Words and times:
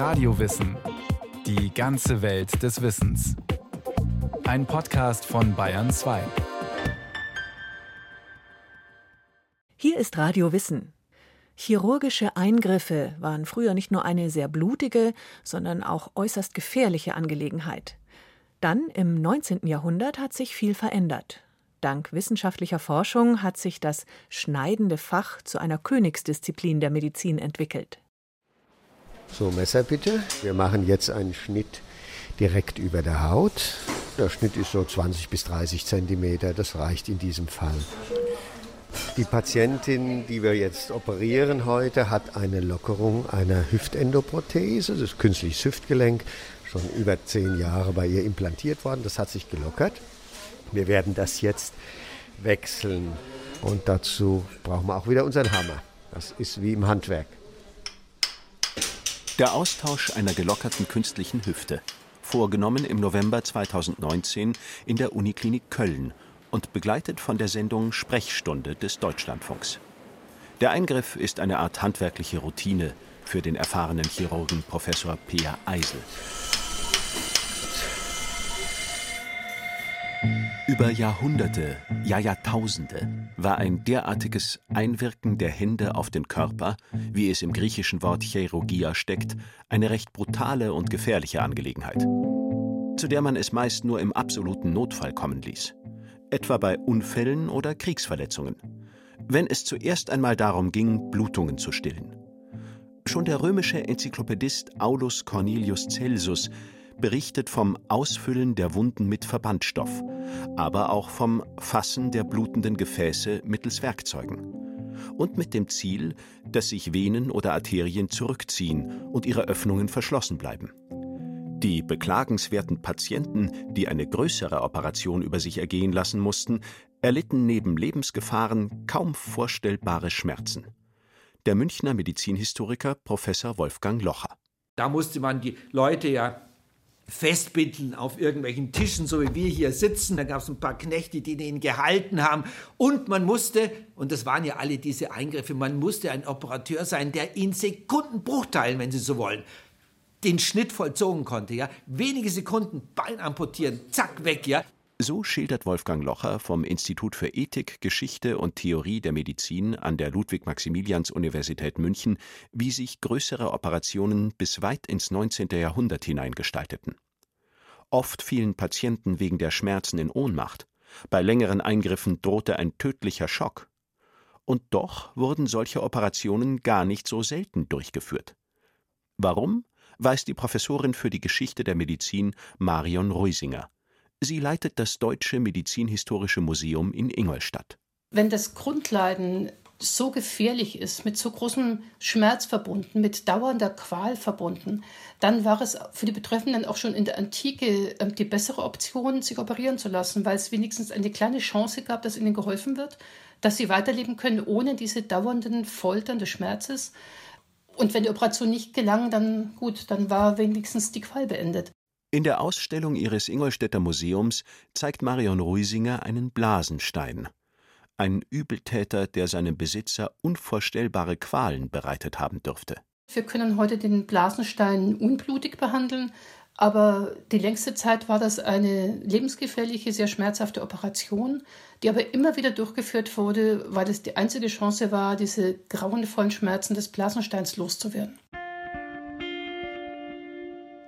Radiowissen. 0.00 0.78
Die 1.44 1.74
ganze 1.74 2.22
Welt 2.22 2.62
des 2.62 2.80
Wissens. 2.80 3.36
Ein 4.44 4.64
Podcast 4.64 5.26
von 5.26 5.54
Bayern 5.54 5.90
2. 5.90 6.22
Hier 9.76 9.98
ist 9.98 10.16
Radio 10.16 10.52
Wissen. 10.52 10.94
Chirurgische 11.54 12.34
Eingriffe 12.34 13.14
waren 13.20 13.44
früher 13.44 13.74
nicht 13.74 13.90
nur 13.90 14.06
eine 14.06 14.30
sehr 14.30 14.48
blutige, 14.48 15.12
sondern 15.44 15.82
auch 15.82 16.12
äußerst 16.14 16.54
gefährliche 16.54 17.14
Angelegenheit. 17.14 17.98
Dann 18.62 18.88
im 18.94 19.20
19. 19.20 19.66
Jahrhundert 19.66 20.18
hat 20.18 20.32
sich 20.32 20.56
viel 20.56 20.72
verändert. 20.72 21.42
Dank 21.82 22.10
wissenschaftlicher 22.10 22.78
Forschung 22.78 23.42
hat 23.42 23.58
sich 23.58 23.80
das 23.80 24.06
schneidende 24.30 24.96
Fach 24.96 25.42
zu 25.42 25.58
einer 25.58 25.76
Königsdisziplin 25.76 26.80
der 26.80 26.88
Medizin 26.88 27.38
entwickelt. 27.38 28.00
So, 29.32 29.50
Messer 29.50 29.82
bitte. 29.82 30.22
Wir 30.42 30.54
machen 30.54 30.86
jetzt 30.86 31.10
einen 31.10 31.34
Schnitt 31.34 31.80
direkt 32.38 32.78
über 32.78 33.02
der 33.02 33.30
Haut. 33.30 33.76
Der 34.18 34.28
Schnitt 34.28 34.56
ist 34.56 34.72
so 34.72 34.84
20 34.84 35.28
bis 35.28 35.44
30 35.44 35.86
Zentimeter. 35.86 36.52
Das 36.52 36.76
reicht 36.76 37.08
in 37.08 37.18
diesem 37.18 37.48
Fall. 37.48 37.74
Die 39.16 39.24
Patientin, 39.24 40.26
die 40.26 40.42
wir 40.42 40.56
jetzt 40.56 40.90
operieren 40.90 41.64
heute, 41.64 42.10
hat 42.10 42.36
eine 42.36 42.60
Lockerung 42.60 43.28
einer 43.30 43.70
Hüftendoprothese, 43.70 44.92
das 44.92 45.02
ist 45.02 45.18
künstliches 45.18 45.64
Hüftgelenk, 45.64 46.24
schon 46.70 46.82
über 46.96 47.16
zehn 47.24 47.58
Jahre 47.58 47.92
bei 47.92 48.06
ihr 48.06 48.24
implantiert 48.24 48.84
worden. 48.84 49.02
Das 49.04 49.18
hat 49.18 49.30
sich 49.30 49.48
gelockert. 49.50 49.92
Wir 50.72 50.86
werden 50.86 51.14
das 51.14 51.40
jetzt 51.40 51.72
wechseln. 52.42 53.12
Und 53.62 53.88
dazu 53.88 54.44
brauchen 54.62 54.86
wir 54.86 54.96
auch 54.96 55.08
wieder 55.08 55.24
unseren 55.24 55.50
Hammer. 55.52 55.82
Das 56.12 56.34
ist 56.38 56.62
wie 56.62 56.72
im 56.72 56.86
Handwerk. 56.86 57.26
Der 59.40 59.54
Austausch 59.54 60.10
einer 60.16 60.34
gelockerten 60.34 60.86
künstlichen 60.86 61.46
Hüfte. 61.46 61.80
Vorgenommen 62.20 62.84
im 62.84 62.98
November 63.00 63.42
2019 63.42 64.52
in 64.84 64.96
der 64.96 65.16
Uniklinik 65.16 65.62
Köln 65.70 66.12
und 66.50 66.74
begleitet 66.74 67.20
von 67.20 67.38
der 67.38 67.48
Sendung 67.48 67.92
Sprechstunde 67.92 68.74
des 68.74 68.98
Deutschlandfunks. 68.98 69.78
Der 70.60 70.72
Eingriff 70.72 71.16
ist 71.16 71.40
eine 71.40 71.58
Art 71.58 71.80
handwerkliche 71.80 72.36
Routine 72.36 72.92
für 73.24 73.40
den 73.40 73.56
erfahrenen 73.56 74.04
Chirurgen 74.04 74.62
Professor 74.62 75.16
Peer 75.16 75.56
Eisel. 75.64 76.00
Über 80.70 80.88
Jahrhunderte, 80.88 81.78
ja 82.04 82.20
Jahrtausende 82.20 83.28
war 83.36 83.58
ein 83.58 83.82
derartiges 83.82 84.60
Einwirken 84.72 85.36
der 85.36 85.48
Hände 85.48 85.96
auf 85.96 86.10
den 86.10 86.28
Körper, 86.28 86.76
wie 86.92 87.28
es 87.28 87.42
im 87.42 87.52
griechischen 87.52 88.02
Wort 88.02 88.22
Chirurgia 88.22 88.94
steckt, 88.94 89.36
eine 89.68 89.90
recht 89.90 90.12
brutale 90.12 90.72
und 90.72 90.88
gefährliche 90.88 91.42
Angelegenheit, 91.42 92.00
zu 92.96 93.08
der 93.08 93.20
man 93.20 93.34
es 93.34 93.50
meist 93.50 93.84
nur 93.84 93.98
im 93.98 94.12
absoluten 94.12 94.72
Notfall 94.72 95.12
kommen 95.12 95.42
ließ, 95.42 95.74
etwa 96.30 96.56
bei 96.56 96.78
Unfällen 96.78 97.48
oder 97.48 97.74
Kriegsverletzungen, 97.74 98.54
wenn 99.26 99.48
es 99.48 99.64
zuerst 99.64 100.08
einmal 100.10 100.36
darum 100.36 100.70
ging, 100.70 101.10
Blutungen 101.10 101.58
zu 101.58 101.72
stillen. 101.72 102.14
Schon 103.06 103.24
der 103.24 103.42
römische 103.42 103.88
Enzyklopädist 103.88 104.80
Aulus 104.80 105.24
Cornelius 105.24 105.88
Celsus 105.88 106.48
berichtet 107.00 107.48
vom 107.48 107.78
Ausfüllen 107.88 108.54
der 108.54 108.74
Wunden 108.74 109.06
mit 109.06 109.24
Verbandstoff, 109.24 110.02
aber 110.56 110.90
auch 110.90 111.08
vom 111.08 111.42
Fassen 111.58 112.10
der 112.10 112.24
blutenden 112.24 112.76
Gefäße 112.76 113.42
mittels 113.44 113.82
Werkzeugen. 113.82 114.54
Und 115.16 115.38
mit 115.38 115.54
dem 115.54 115.68
Ziel, 115.68 116.14
dass 116.46 116.68
sich 116.68 116.92
Venen 116.92 117.30
oder 117.30 117.52
Arterien 117.52 118.10
zurückziehen 118.10 119.02
und 119.12 119.24
ihre 119.24 119.42
Öffnungen 119.42 119.88
verschlossen 119.88 120.36
bleiben. 120.36 120.72
Die 121.62 121.82
beklagenswerten 121.82 122.80
Patienten, 122.80 123.50
die 123.74 123.88
eine 123.88 124.06
größere 124.06 124.62
Operation 124.62 125.22
über 125.22 125.40
sich 125.40 125.58
ergehen 125.58 125.92
lassen 125.92 126.20
mussten, 126.20 126.60
erlitten 127.02 127.46
neben 127.46 127.76
Lebensgefahren 127.76 128.86
kaum 128.86 129.14
vorstellbare 129.14 130.10
Schmerzen. 130.10 130.66
Der 131.46 131.54
Münchner 131.54 131.94
Medizinhistoriker 131.94 132.94
Professor 132.94 133.56
Wolfgang 133.58 134.02
Locher. 134.02 134.36
Da 134.76 134.88
musste 134.88 135.20
man 135.20 135.40
die 135.40 135.56
Leute 135.72 136.08
ja 136.08 136.49
festbinden 137.10 137.94
auf 137.94 138.20
irgendwelchen 138.20 138.72
Tischen, 138.72 139.06
so 139.06 139.20
wie 139.20 139.34
wir 139.34 139.48
hier 139.48 139.72
sitzen. 139.72 140.16
Da 140.16 140.24
gab 140.24 140.40
es 140.40 140.48
ein 140.48 140.60
paar 140.60 140.78
Knechte, 140.78 141.20
die 141.20 141.36
den 141.36 141.60
gehalten 141.60 142.22
haben. 142.22 142.44
Und 142.76 143.08
man 143.08 143.24
musste, 143.24 143.70
und 143.96 144.12
das 144.12 144.24
waren 144.24 144.44
ja 144.44 144.56
alle 144.56 144.78
diese 144.78 145.12
Eingriffe, 145.12 145.54
man 145.54 145.78
musste 145.78 146.12
ein 146.12 146.26
Operateur 146.26 146.84
sein, 146.84 147.12
der 147.12 147.36
in 147.36 147.52
Sekundenbruchteilen, 147.52 148.78
wenn 148.78 148.92
Sie 148.92 148.98
so 148.98 149.16
wollen, 149.16 149.42
den 150.22 150.38
Schnitt 150.38 150.72
vollzogen 150.72 151.24
konnte. 151.24 151.54
Ja? 151.54 151.68
Wenige 151.86 152.30
Sekunden, 152.30 152.82
Bein 152.94 153.18
amputieren, 153.20 153.80
zack, 153.90 154.24
weg. 154.24 154.46
Ja? 154.46 154.64
So 155.02 155.24
schildert 155.24 155.64
Wolfgang 155.64 156.04
Locher 156.04 156.38
vom 156.38 156.62
Institut 156.62 157.16
für 157.16 157.28
Ethik, 157.28 157.80
Geschichte 157.80 158.36
und 158.36 158.56
Theorie 158.56 159.00
der 159.00 159.12
Medizin 159.12 159.74
an 159.74 159.96
der 159.96 160.10
Ludwig-Maximilians-Universität 160.10 161.78
München, 161.78 162.18
wie 162.52 162.70
sich 162.70 163.00
größere 163.00 163.50
Operationen 163.54 164.34
bis 164.36 164.60
weit 164.60 164.86
ins 164.88 165.10
19. 165.10 165.48
Jahrhundert 165.52 166.04
hinein 166.04 166.32
gestalteten. 166.32 166.96
Oft 167.88 168.20
fielen 168.20 168.56
Patienten 168.56 169.20
wegen 169.20 169.38
der 169.38 169.50
Schmerzen 169.50 169.98
in 169.98 170.10
Ohnmacht. 170.10 170.68
Bei 171.08 171.22
längeren 171.22 171.62
Eingriffen 171.62 172.20
drohte 172.20 172.58
ein 172.58 172.76
tödlicher 172.76 173.26
Schock. 173.26 173.70
Und 174.44 174.64
doch 174.68 175.16
wurden 175.16 175.46
solche 175.46 175.82
Operationen 175.82 176.62
gar 176.62 176.84
nicht 176.84 177.08
so 177.08 177.22
selten 177.22 177.70
durchgeführt. 177.70 178.36
Warum, 179.16 179.64
weiß 179.96 180.26
die 180.26 180.34
Professorin 180.34 180.92
für 180.92 181.08
die 181.08 181.22
Geschichte 181.22 181.64
der 181.64 181.74
Medizin 181.74 182.34
Marion 182.58 183.10
Reusinger. 183.10 183.70
Sie 184.22 184.38
leitet 184.38 184.78
das 184.78 184.98
Deutsche 184.98 185.40
Medizinhistorische 185.40 186.42
Museum 186.42 186.92
in 186.92 187.08
Ingolstadt. 187.08 187.78
Wenn 188.10 188.28
das 188.28 188.54
Grundleiden 188.54 189.50
so 189.78 190.10
gefährlich 190.10 190.78
ist, 190.78 191.06
mit 191.06 191.16
so 191.16 191.30
großem 191.30 191.82
Schmerz 191.98 192.44
verbunden, 192.44 193.00
mit 193.00 193.28
dauernder 193.28 193.70
Qual 193.70 194.16
verbunden, 194.16 194.84
dann 195.20 195.46
war 195.46 195.62
es 195.62 195.78
für 195.92 196.04
die 196.04 196.12
Betreffenden 196.12 196.66
auch 196.66 196.76
schon 196.76 196.92
in 196.92 197.06
der 197.06 197.16
Antike 197.16 197.96
ähm, 197.98 198.14
die 198.14 198.26
bessere 198.26 198.62
Option, 198.62 199.22
sich 199.22 199.38
operieren 199.38 199.78
zu 199.78 199.88
lassen, 199.88 200.26
weil 200.26 200.36
es 200.36 200.52
wenigstens 200.52 200.90
eine 200.90 201.10
kleine 201.10 201.38
Chance 201.38 201.80
gab, 201.80 202.02
dass 202.02 202.18
ihnen 202.18 202.34
geholfen 202.34 202.76
wird, 202.76 202.98
dass 203.40 203.56
sie 203.56 203.70
weiterleben 203.70 204.16
können 204.16 204.40
ohne 204.44 204.74
diese 204.74 205.00
dauernden 205.02 205.64
Foltern 205.64 206.18
des 206.18 206.28
Schmerzes. 206.28 206.92
Und 207.74 207.94
wenn 207.94 208.02
die 208.02 208.10
Operation 208.10 208.50
nicht 208.50 208.74
gelang, 208.74 209.10
dann 209.10 209.54
gut, 209.56 209.90
dann 209.90 210.10
war 210.10 210.36
wenigstens 210.36 210.92
die 210.92 211.00
Qual 211.00 211.26
beendet. 211.26 211.72
In 212.12 212.24
der 212.24 212.40
Ausstellung 212.40 212.96
ihres 212.96 213.28
Ingolstädter 213.28 213.78
Museums 213.78 214.42
zeigt 214.74 215.00
Marion 215.00 215.38
Ruisinger 215.38 216.02
einen 216.02 216.32
Blasenstein. 216.32 217.28
Ein 217.98 218.24
Übeltäter, 218.30 219.06
der 219.06 219.28
seinem 219.28 219.56
Besitzer 219.56 220.10
unvorstellbare 220.20 221.16
Qualen 221.16 221.70
bereitet 221.70 222.18
haben 222.18 222.42
dürfte. 222.42 222.78
Wir 223.12 223.22
können 223.22 223.56
heute 223.56 223.78
den 223.78 224.08
Blasenstein 224.08 224.96
unblutig 224.96 225.56
behandeln, 225.56 226.10
aber 226.56 227.14
die 227.30 227.38
längste 227.38 227.74
Zeit 227.74 228.08
war 228.08 228.18
das 228.18 228.40
eine 228.40 228.96
lebensgefährliche, 229.04 229.92
sehr 229.92 230.08
schmerzhafte 230.08 230.62
Operation, 230.62 231.44
die 231.84 231.90
aber 231.90 232.12
immer 232.12 232.36
wieder 232.36 232.50
durchgeführt 232.50 233.16
wurde, 233.16 233.66
weil 233.68 233.88
es 233.88 234.02
die 234.02 234.16
einzige 234.16 234.48
Chance 234.48 234.90
war, 234.90 235.14
diese 235.14 235.58
grauenvollen 235.68 236.32
Schmerzen 236.32 236.74
des 236.74 236.88
Blasensteins 236.88 237.56
loszuwerden. 237.56 238.18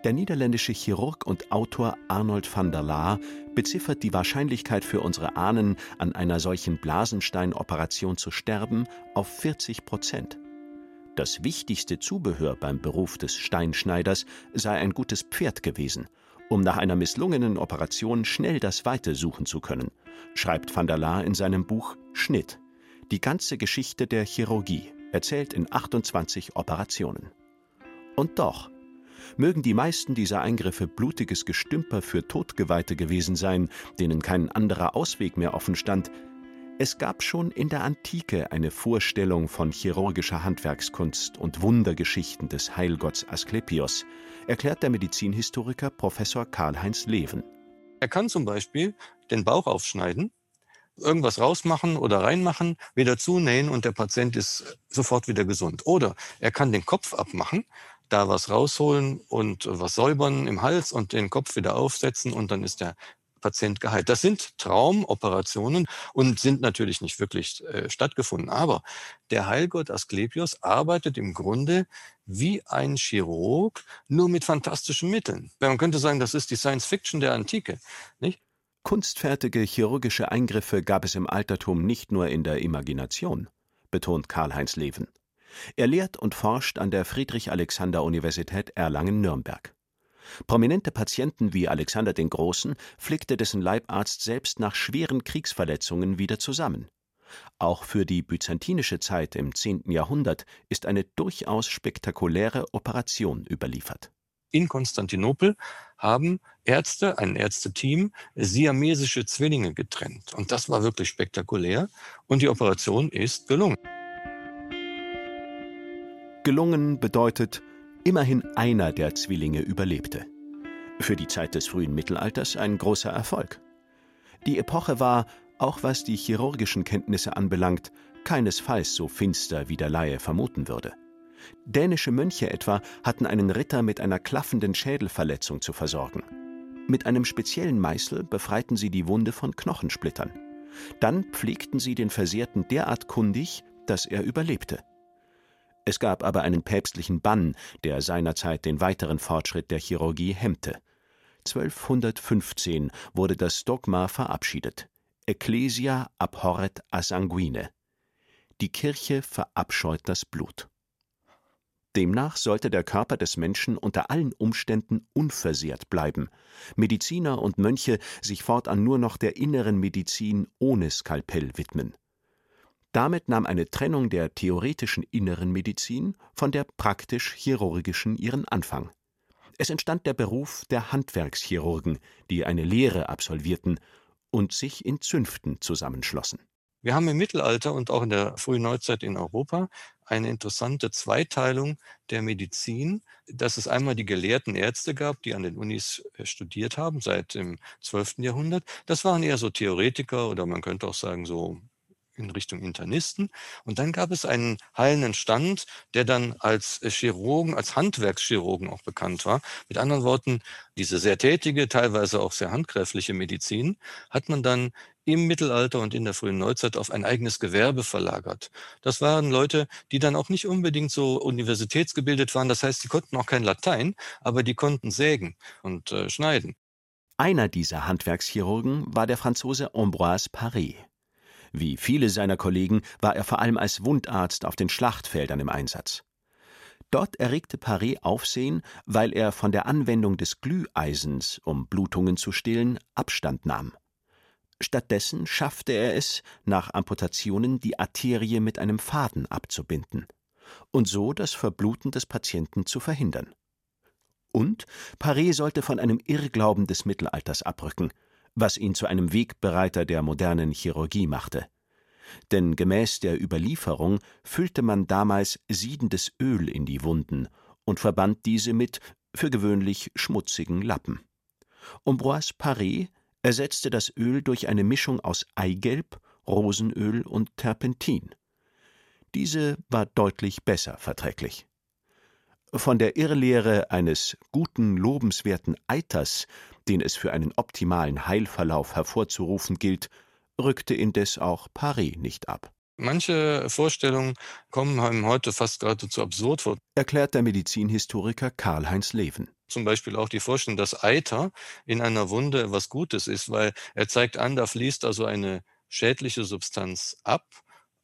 Der 0.05 0.13
niederländische 0.13 0.73
Chirurg 0.73 1.25
und 1.27 1.53
Autor 1.53 1.97
Arnold 2.09 2.57
van 2.57 2.73
der 2.73 2.83
Laar 2.83 3.21
beziffert 3.55 4.03
die 4.03 4.13
Wahrscheinlichkeit 4.13 4.85
für 4.85 5.01
unsere 5.01 5.37
Ahnen, 5.37 5.77
an 5.99 6.13
einer 6.13 6.41
solchen 6.41 6.79
Blasensteinoperation 6.79 8.17
zu 8.17 8.33
sterben, 8.33 8.87
auf 9.15 9.29
40 9.29 9.85
Prozent. 9.85 10.39
Das 11.15 11.45
wichtigste 11.45 12.01
Zubehör 12.01 12.57
beim 12.57 12.81
Beruf 12.81 13.17
des 13.17 13.37
Steinschneiders 13.37 14.26
sei 14.55 14.73
ein 14.73 14.93
gutes 14.93 15.23
Pferd 15.23 15.62
gewesen, 15.62 16.09
um 16.49 16.62
nach 16.62 16.79
einer 16.79 16.97
misslungenen 16.97 17.56
Operation 17.56 18.25
schnell 18.25 18.59
das 18.59 18.85
Weite 18.85 19.15
suchen 19.15 19.47
zu 19.47 19.61
können, 19.61 19.93
schreibt 20.35 20.75
van 20.75 20.88
der 20.88 20.99
Laar 20.99 21.25
in 21.25 21.35
seinem 21.35 21.65
Buch 21.65 21.97
Schnitt. 22.12 22.59
Die 23.12 23.21
ganze 23.21 23.56
Geschichte 23.56 24.09
der 24.09 24.25
Chirurgie, 24.25 24.91
erzählt 25.12 25.53
in 25.53 25.73
28 25.73 26.56
Operationen. 26.56 27.31
Und 28.17 28.38
doch, 28.38 28.72
mögen 29.37 29.63
die 29.63 29.75
meisten 29.75 30.15
dieser 30.15 30.41
Eingriffe 30.41 30.87
blutiges 30.87 31.45
Gestümper 31.45 32.03
für 32.03 32.27
Todgeweihte 32.27 32.97
gewesen 32.97 33.37
sein, 33.37 33.69
denen 33.99 34.23
kein 34.23 34.51
anderer 34.51 34.97
Ausweg 34.97 35.37
mehr 35.37 35.55
offen 35.55 35.77
stand, 35.77 36.11
es 36.79 36.99
gab 36.99 37.23
schon 37.23 37.51
in 37.53 37.69
der 37.69 37.85
Antike 37.85 38.51
eine 38.51 38.71
Vorstellung 38.71 39.49
von 39.49 39.71
chirurgischer 39.71 40.43
Handwerkskunst 40.43 41.39
und 41.39 41.63
Wundergeschichten 41.63 42.49
des 42.49 42.77
Heilgotts 42.77 43.25
Asklepios, 43.29 44.05
erklärt 44.49 44.83
der 44.83 44.91
Medizinhistoriker 44.91 45.91
Professor 45.91 46.45
Karl-Heinz 46.45 47.07
Leven. 47.07 47.45
Er 48.01 48.09
kann 48.09 48.29
zum 48.29 48.45
Beispiel 48.45 48.97
den 49.31 49.45
Bauch 49.45 49.67
aufschneiden, 49.67 50.33
irgendwas 50.97 51.39
rausmachen 51.39 51.97
oder 51.97 52.19
reinmachen, 52.23 52.77
wieder 52.95 53.17
zunähen 53.17 53.69
und 53.69 53.85
der 53.85 53.93
Patient 53.93 54.35
ist 54.35 54.77
sofort 54.89 55.29
wieder 55.29 55.45
gesund. 55.45 55.83
Oder 55.85 56.17
er 56.41 56.51
kann 56.51 56.73
den 56.73 56.85
Kopf 56.85 57.15
abmachen, 57.15 57.65
da 58.12 58.29
was 58.29 58.50
rausholen 58.50 59.20
und 59.29 59.67
was 59.69 59.94
säubern 59.94 60.47
im 60.47 60.62
Hals 60.62 60.93
und 60.93 61.12
den 61.12 61.31
Kopf 61.31 61.56
wieder 61.56 61.76
aufsetzen 61.76 62.32
und 62.32 62.50
dann 62.50 62.62
ist 62.62 62.81
der 62.81 62.94
Patient 63.43 63.81
geheilt. 63.81 64.09
Das 64.09 64.23
sind 64.23 64.56
Traumoperationen 64.56 65.87
und 66.14 66.41
sind 66.41 66.62
natürlich 66.62 67.03
nicht 67.03 67.20
wirklich 67.20 67.62
äh, 67.67 67.91
stattgefunden. 67.91 68.49
Aber 68.49 68.82
der 69.31 69.49
Heilgott 69.49 69.91
Asklepios 69.91 70.62
arbeitet 70.62 71.19
im 71.19 71.35
Grunde 71.35 71.87
wie 72.25 72.62
ein 72.67 72.97
Chirurg, 72.97 73.85
nur 74.09 74.31
mit 74.31 74.44
fantastischen 74.44 75.11
Mitteln. 75.11 75.50
Man 75.61 75.76
könnte 75.76 75.99
sagen, 75.99 76.20
das 76.20 76.32
ist 76.32 76.50
die 76.50 76.56
Science 76.56 76.87
Fiction 76.87 77.20
der 77.20 77.35
Antike. 77.35 77.79
Nicht? 78.20 78.41
Kunstfertige 78.85 79.61
chirurgische 79.61 80.32
Eingriffe 80.32 80.82
gab 80.82 81.05
es 81.05 81.14
im 81.14 81.29
Altertum 81.29 81.85
nicht 81.85 82.11
nur 82.11 82.29
in 82.29 82.43
der 82.43 82.62
Imagination, 82.62 83.49
betont 83.91 84.29
Karl-Heinz 84.29 84.76
Leven. 84.76 85.06
Er 85.76 85.87
lehrt 85.87 86.16
und 86.16 86.34
forscht 86.34 86.78
an 86.78 86.90
der 86.90 87.04
Friedrich-Alexander-Universität 87.04 88.70
Erlangen-Nürnberg. 88.75 89.75
Prominente 90.46 90.90
Patienten 90.90 91.52
wie 91.52 91.69
Alexander 91.69 92.12
den 92.12 92.31
Großen 92.31 92.75
flickte 92.99 93.37
dessen 93.37 93.60
Leibarzt 93.60 94.22
selbst 94.22 94.60
nach 94.60 94.75
schweren 94.75 95.25
Kriegsverletzungen 95.25 96.19
wieder 96.19 96.38
zusammen. 96.38 96.88
Auch 97.58 97.84
für 97.84 98.04
die 98.04 98.22
byzantinische 98.22 99.00
Zeit 99.00 99.37
im 99.37 99.54
10. 99.54 99.90
Jahrhundert 99.90 100.44
ist 100.69 100.87
eine 100.87 101.04
durchaus 101.04 101.66
spektakuläre 101.66 102.66
Operation 102.72 103.46
überliefert. 103.49 104.10
In 104.50 104.69
Konstantinopel 104.69 105.56
haben 105.96 106.40
Ärzte, 106.64 107.19
ein 107.19 107.37
Ärzteteam, 107.37 108.12
siamesische 108.34 109.25
Zwillinge 109.25 109.72
getrennt. 109.72 110.34
Und 110.34 110.52
das 110.52 110.69
war 110.69 110.82
wirklich 110.82 111.08
spektakulär. 111.08 111.88
Und 112.26 112.43
die 112.43 112.50
Operation 112.50 113.08
ist 113.08 113.49
gelungen. 113.49 113.78
Gelungen 116.44 116.99
bedeutet, 116.99 117.62
immerhin 118.03 118.43
einer 118.56 118.91
der 118.93 119.15
Zwillinge 119.15 119.61
überlebte. 119.61 120.27
Für 120.99 121.15
die 121.15 121.29
Zeit 121.29 121.55
des 121.55 121.69
frühen 121.69 121.94
Mittelalters 121.94 122.56
ein 122.56 122.79
großer 122.79 123.11
Erfolg. 123.11 123.61
Die 124.44 124.59
Epoche 124.59 124.99
war, 124.99 125.27
auch 125.59 125.85
was 125.85 126.03
die 126.03 126.17
chirurgischen 126.17 126.83
Kenntnisse 126.83 127.37
anbelangt, 127.37 127.93
keinesfalls 128.25 128.97
so 128.97 129.06
finster, 129.06 129.69
wie 129.69 129.77
der 129.77 129.89
Laie 129.89 130.19
vermuten 130.19 130.67
würde. 130.67 130.94
Dänische 131.65 132.11
Mönche 132.11 132.50
etwa 132.50 132.83
hatten 133.05 133.27
einen 133.27 133.50
Ritter 133.50 133.83
mit 133.83 134.00
einer 134.00 134.19
klaffenden 134.19 134.75
Schädelverletzung 134.75 135.61
zu 135.61 135.73
versorgen. 135.73 136.25
Mit 136.88 137.06
einem 137.06 137.25
speziellen 137.25 137.79
Meißel 137.79 138.25
befreiten 138.25 138.77
sie 138.77 138.91
die 138.91 139.06
Wunde 139.06 139.31
von 139.31 139.55
Knochensplittern. 139.55 140.33
Dann 140.99 141.23
pflegten 141.23 141.79
sie 141.79 141.95
den 141.95 142.11
Versehrten 142.11 142.67
derart 142.67 143.06
kundig, 143.06 143.62
dass 143.87 144.06
er 144.06 144.25
überlebte. 144.25 144.81
Es 145.84 145.99
gab 145.99 146.23
aber 146.23 146.43
einen 146.43 146.62
päpstlichen 146.62 147.20
Bann, 147.20 147.56
der 147.82 148.00
seinerzeit 148.02 148.64
den 148.64 148.81
weiteren 148.81 149.19
Fortschritt 149.19 149.70
der 149.70 149.81
Chirurgie 149.81 150.32
hemmte. 150.32 150.81
1215 151.46 152.93
wurde 153.14 153.37
das 153.37 153.64
Dogma 153.64 154.06
verabschiedet. 154.06 154.88
Ecclesia 155.26 156.11
abhorret 156.19 156.82
a 156.90 157.02
sanguine. 157.02 157.70
Die 158.61 158.70
Kirche 158.70 159.23
verabscheut 159.23 160.02
das 160.05 160.25
Blut. 160.25 160.69
Demnach 161.96 162.37
sollte 162.37 162.70
der 162.70 162.85
Körper 162.85 163.17
des 163.17 163.37
Menschen 163.37 163.76
unter 163.76 164.11
allen 164.11 164.32
Umständen 164.32 165.06
unversehrt 165.12 165.90
bleiben, 165.90 166.31
Mediziner 166.76 167.43
und 167.43 167.58
Mönche 167.58 167.99
sich 168.23 168.43
fortan 168.43 168.82
nur 168.82 168.99
noch 168.99 169.17
der 169.17 169.37
inneren 169.37 169.78
Medizin 169.78 170.49
ohne 170.58 170.90
Skalpell 170.90 171.50
widmen. 171.56 171.94
Damit 172.93 173.29
nahm 173.29 173.47
eine 173.47 173.71
Trennung 173.71 174.11
der 174.11 174.35
theoretischen 174.35 175.03
inneren 175.11 175.50
Medizin 175.50 176.15
von 176.35 176.53
der 176.53 176.65
praktisch-chirurgischen 176.65 178.17
ihren 178.17 178.47
Anfang. 178.47 178.91
Es 179.56 179.71
entstand 179.71 180.06
der 180.06 180.15
Beruf 180.15 180.65
der 180.71 180.93
Handwerkschirurgen, 180.93 181.99
die 182.31 182.44
eine 182.44 182.65
Lehre 182.65 183.09
absolvierten 183.09 183.81
und 184.31 184.53
sich 184.53 184.85
in 184.85 185.00
Zünften 185.00 185.61
zusammenschlossen. 185.61 186.39
Wir 186.83 186.94
haben 186.94 187.06
im 187.09 187.17
Mittelalter 187.17 187.73
und 187.73 187.91
auch 187.91 188.03
in 188.03 188.11
der 188.11 188.37
frühen 188.37 188.62
Neuzeit 188.62 189.05
in 189.05 189.17
Europa 189.17 189.71
eine 190.05 190.29
interessante 190.29 190.91
Zweiteilung 190.91 191.79
der 192.11 192.23
Medizin, 192.23 193.03
dass 193.27 193.56
es 193.56 193.69
einmal 193.69 193.95
die 193.95 194.05
gelehrten 194.05 194.56
Ärzte 194.56 194.95
gab, 194.95 195.23
die 195.23 195.35
an 195.35 195.45
den 195.45 195.56
Unis 195.56 196.03
äh, 196.15 196.27
studiert 196.27 196.77
haben 196.77 197.00
seit 197.00 197.35
dem 197.35 197.59
12. 197.83 198.17
Jahrhundert. 198.19 198.65
Das 198.85 199.05
waren 199.05 199.23
eher 199.23 199.38
so 199.38 199.49
Theoretiker 199.49 200.29
oder 200.29 200.45
man 200.45 200.61
könnte 200.61 200.88
auch 200.88 200.95
sagen 200.95 201.25
so 201.25 201.61
in 202.14 202.31
Richtung 202.31 202.62
Internisten. 202.62 203.31
Und 203.64 203.79
dann 203.79 203.93
gab 203.93 204.11
es 204.11 204.25
einen 204.25 204.59
heilenden 204.76 205.14
Stand, 205.14 205.67
der 205.94 206.05
dann 206.05 206.35
als 206.38 206.81
Chirurgen, 206.82 207.55
als 207.55 207.76
Handwerkschirurgen 207.76 208.69
auch 208.69 208.82
bekannt 208.82 209.25
war. 209.25 209.41
Mit 209.69 209.79
anderen 209.79 210.05
Worten, 210.05 210.41
diese 210.76 210.99
sehr 210.99 211.19
tätige, 211.19 211.69
teilweise 211.69 212.20
auch 212.20 212.32
sehr 212.32 212.50
handgreifliche 212.50 213.14
Medizin 213.14 213.76
hat 214.11 214.29
man 214.29 214.43
dann 214.43 214.73
im 215.05 215.26
Mittelalter 215.26 215.81
und 215.81 215.94
in 215.94 216.05
der 216.05 216.14
frühen 216.14 216.38
Neuzeit 216.38 216.76
auf 216.76 216.91
ein 216.91 217.05
eigenes 217.05 217.41
Gewerbe 217.41 217.82
verlagert. 217.82 218.50
Das 218.82 219.00
waren 219.00 219.31
Leute, 219.31 219.67
die 219.91 219.99
dann 219.99 220.17
auch 220.17 220.29
nicht 220.29 220.47
unbedingt 220.47 220.93
so 220.93 221.20
universitätsgebildet 221.20 222.35
waren. 222.35 222.49
Das 222.49 222.62
heißt, 222.62 222.85
die 222.85 222.88
konnten 222.88 223.17
auch 223.17 223.26
kein 223.26 223.43
Latein, 223.43 223.94
aber 224.20 224.43
die 224.43 224.55
konnten 224.55 224.91
sägen 224.91 225.37
und 225.62 225.91
äh, 225.93 226.09
schneiden. 226.09 226.55
Einer 227.17 227.49
dieser 227.49 227.87
Handwerkschirurgen 227.87 228.85
war 228.94 229.06
der 229.06 229.17
Franzose 229.17 229.75
Ambroise 229.75 230.31
Paré. 230.31 230.76
Wie 231.52 231.76
viele 231.76 232.08
seiner 232.08 232.37
Kollegen 232.37 232.82
war 233.00 233.14
er 233.14 233.25
vor 233.25 233.40
allem 233.40 233.58
als 233.58 233.84
Wundarzt 233.84 234.44
auf 234.44 234.56
den 234.56 234.69
Schlachtfeldern 234.69 235.40
im 235.40 235.49
Einsatz. 235.49 236.02
Dort 236.90 237.16
erregte 237.16 237.56
Paré 237.56 237.96
Aufsehen, 238.02 238.62
weil 238.84 239.12
er 239.12 239.32
von 239.32 239.52
der 239.52 239.66
Anwendung 239.66 240.16
des 240.16 240.40
Glüheisens, 240.40 241.40
um 241.44 241.66
Blutungen 241.66 242.16
zu 242.16 242.32
stillen, 242.32 242.78
Abstand 242.94 243.46
nahm. 243.46 243.72
Stattdessen 244.60 245.26
schaffte 245.26 245.72
er 245.72 245.96
es, 245.96 246.22
nach 246.44 246.72
Amputationen 246.72 247.60
die 247.60 247.78
Arterie 247.78 248.40
mit 248.40 248.58
einem 248.58 248.78
Faden 248.78 249.26
abzubinden 249.26 250.06
und 250.70 250.87
so 250.87 251.12
das 251.12 251.32
Verbluten 251.32 251.90
des 251.90 252.06
Patienten 252.06 252.66
zu 252.66 252.78
verhindern. 252.78 253.34
Und 254.31 254.66
Paré 254.99 255.34
sollte 255.34 255.62
von 255.62 255.78
einem 255.78 255.99
Irrglauben 256.04 256.66
des 256.66 256.84
Mittelalters 256.84 257.43
abrücken, 257.43 257.93
was 258.34 258.56
ihn 258.56 258.75
zu 258.75 258.87
einem 258.87 259.12
Wegbereiter 259.12 259.84
der 259.84 260.02
modernen 260.02 260.52
Chirurgie 260.52 261.06
machte. 261.06 261.46
Denn 262.31 262.56
gemäß 262.56 263.00
der 263.00 263.20
Überlieferung 263.20 263.99
füllte 264.25 264.62
man 264.62 264.87
damals 264.87 265.40
siedendes 265.49 266.12
Öl 266.20 266.49
in 266.49 266.67
die 266.67 266.82
Wunden 266.82 267.29
und 267.64 267.81
verband 267.81 268.26
diese 268.26 268.52
mit 268.52 268.81
für 269.14 269.30
gewöhnlich 269.30 269.90
schmutzigen 269.95 270.62
Lappen. 270.62 271.00
Ambroise 271.85 272.35
Paré 272.38 272.88
ersetzte 273.23 273.71
das 273.71 273.92
Öl 273.97 274.23
durch 274.23 274.49
eine 274.49 274.64
Mischung 274.64 275.00
aus 275.00 275.26
Eigelb, 275.35 276.00
Rosenöl 276.26 277.02
und 277.02 277.37
Terpentin. 277.37 278.14
Diese 279.14 279.57
war 279.68 279.87
deutlich 279.87 280.45
besser 280.45 280.76
verträglich. 280.78 281.47
Von 282.54 282.78
der 282.78 282.97
Irrlehre 282.97 283.71
eines 283.71 284.16
guten, 284.30 284.76
lobenswerten 284.76 285.57
Eiters 285.68 286.26
den 286.69 286.81
es 286.81 286.95
für 286.95 287.12
einen 287.12 287.33
optimalen 287.37 288.07
Heilverlauf 288.07 288.75
hervorzurufen 288.75 289.59
gilt, 289.59 289.88
rückte 290.40 290.75
indes 290.75 291.19
auch 291.19 291.49
Paris 291.52 291.97
nicht 291.97 292.28
ab. 292.28 292.52
Manche 292.76 293.49
Vorstellungen 293.49 294.14
kommen 294.50 294.81
einem 294.81 295.07
heute 295.07 295.33
fast 295.33 295.61
geradezu 295.61 296.02
absurd 296.02 296.40
vor, 296.40 296.57
erklärt 296.75 297.14
der 297.14 297.23
Medizinhistoriker 297.23 298.31
Karl-Heinz 298.31 298.92
Leven. 298.92 299.31
Zum 299.47 299.64
Beispiel 299.64 299.95
auch 299.95 300.09
die 300.09 300.21
Vorstellung, 300.21 300.57
dass 300.57 300.83
Eiter 300.83 301.31
in 301.66 301.83
einer 301.83 302.09
Wunde 302.09 302.50
was 302.50 302.71
Gutes 302.71 303.07
ist, 303.07 303.31
weil 303.31 303.52
er 303.75 303.88
zeigt 303.88 304.16
an, 304.16 304.37
da 304.37 304.47
fließt 304.47 304.85
also 304.85 305.04
eine 305.04 305.42
schädliche 305.69 306.25
Substanz 306.25 306.97
ab 307.04 307.26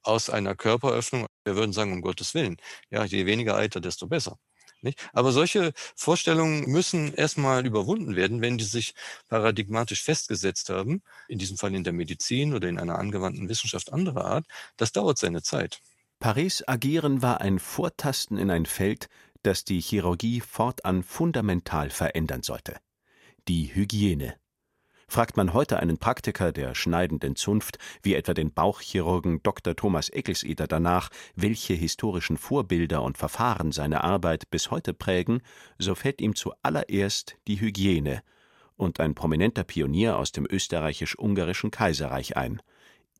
aus 0.02 0.30
einer 0.30 0.54
Körperöffnung. 0.54 1.26
Wir 1.44 1.56
würden 1.56 1.72
sagen, 1.72 1.92
um 1.92 2.00
Gottes 2.00 2.34
Willen, 2.34 2.56
ja, 2.90 3.04
je 3.04 3.26
weniger 3.26 3.56
Eiter, 3.56 3.80
desto 3.80 4.06
besser. 4.06 4.38
Nicht? 4.80 4.98
Aber 5.12 5.32
solche 5.32 5.72
Vorstellungen 5.96 6.70
müssen 6.70 7.12
erstmal 7.14 7.66
überwunden 7.66 8.16
werden, 8.16 8.40
wenn 8.40 8.58
die 8.58 8.64
sich 8.64 8.94
paradigmatisch 9.28 10.02
festgesetzt 10.02 10.70
haben, 10.70 11.02
in 11.28 11.38
diesem 11.38 11.56
Fall 11.56 11.74
in 11.74 11.84
der 11.84 11.92
Medizin 11.92 12.54
oder 12.54 12.68
in 12.68 12.78
einer 12.78 12.98
angewandten 12.98 13.48
Wissenschaft 13.48 13.92
anderer 13.92 14.24
Art. 14.24 14.46
Das 14.76 14.92
dauert 14.92 15.18
seine 15.18 15.42
Zeit. 15.42 15.80
Paris 16.20 16.66
Agieren 16.66 17.22
war 17.22 17.40
ein 17.40 17.58
Vortasten 17.58 18.38
in 18.38 18.50
ein 18.50 18.66
Feld, 18.66 19.08
das 19.42 19.64
die 19.64 19.80
Chirurgie 19.80 20.40
fortan 20.40 21.02
fundamental 21.02 21.90
verändern 21.90 22.42
sollte. 22.42 22.76
Die 23.46 23.74
Hygiene. 23.74 24.34
Fragt 25.10 25.38
man 25.38 25.54
heute 25.54 25.78
einen 25.80 25.96
Praktiker 25.96 26.52
der 26.52 26.74
schneidenden 26.74 27.34
Zunft, 27.34 27.78
wie 28.02 28.14
etwa 28.14 28.34
den 28.34 28.52
Bauchchirurgen 28.52 29.42
Dr. 29.42 29.74
Thomas 29.74 30.10
Eckelseder 30.10 30.66
danach, 30.66 31.08
welche 31.34 31.72
historischen 31.72 32.36
Vorbilder 32.36 33.02
und 33.02 33.16
Verfahren 33.16 33.72
seine 33.72 34.04
Arbeit 34.04 34.50
bis 34.50 34.70
heute 34.70 34.92
prägen, 34.92 35.40
so 35.78 35.94
fällt 35.94 36.20
ihm 36.20 36.34
zuallererst 36.34 37.36
die 37.46 37.58
Hygiene 37.58 38.22
und 38.76 39.00
ein 39.00 39.14
prominenter 39.14 39.64
Pionier 39.64 40.18
aus 40.18 40.30
dem 40.30 40.46
österreichisch-ungarischen 40.48 41.70
Kaiserreich 41.70 42.36
ein, 42.36 42.60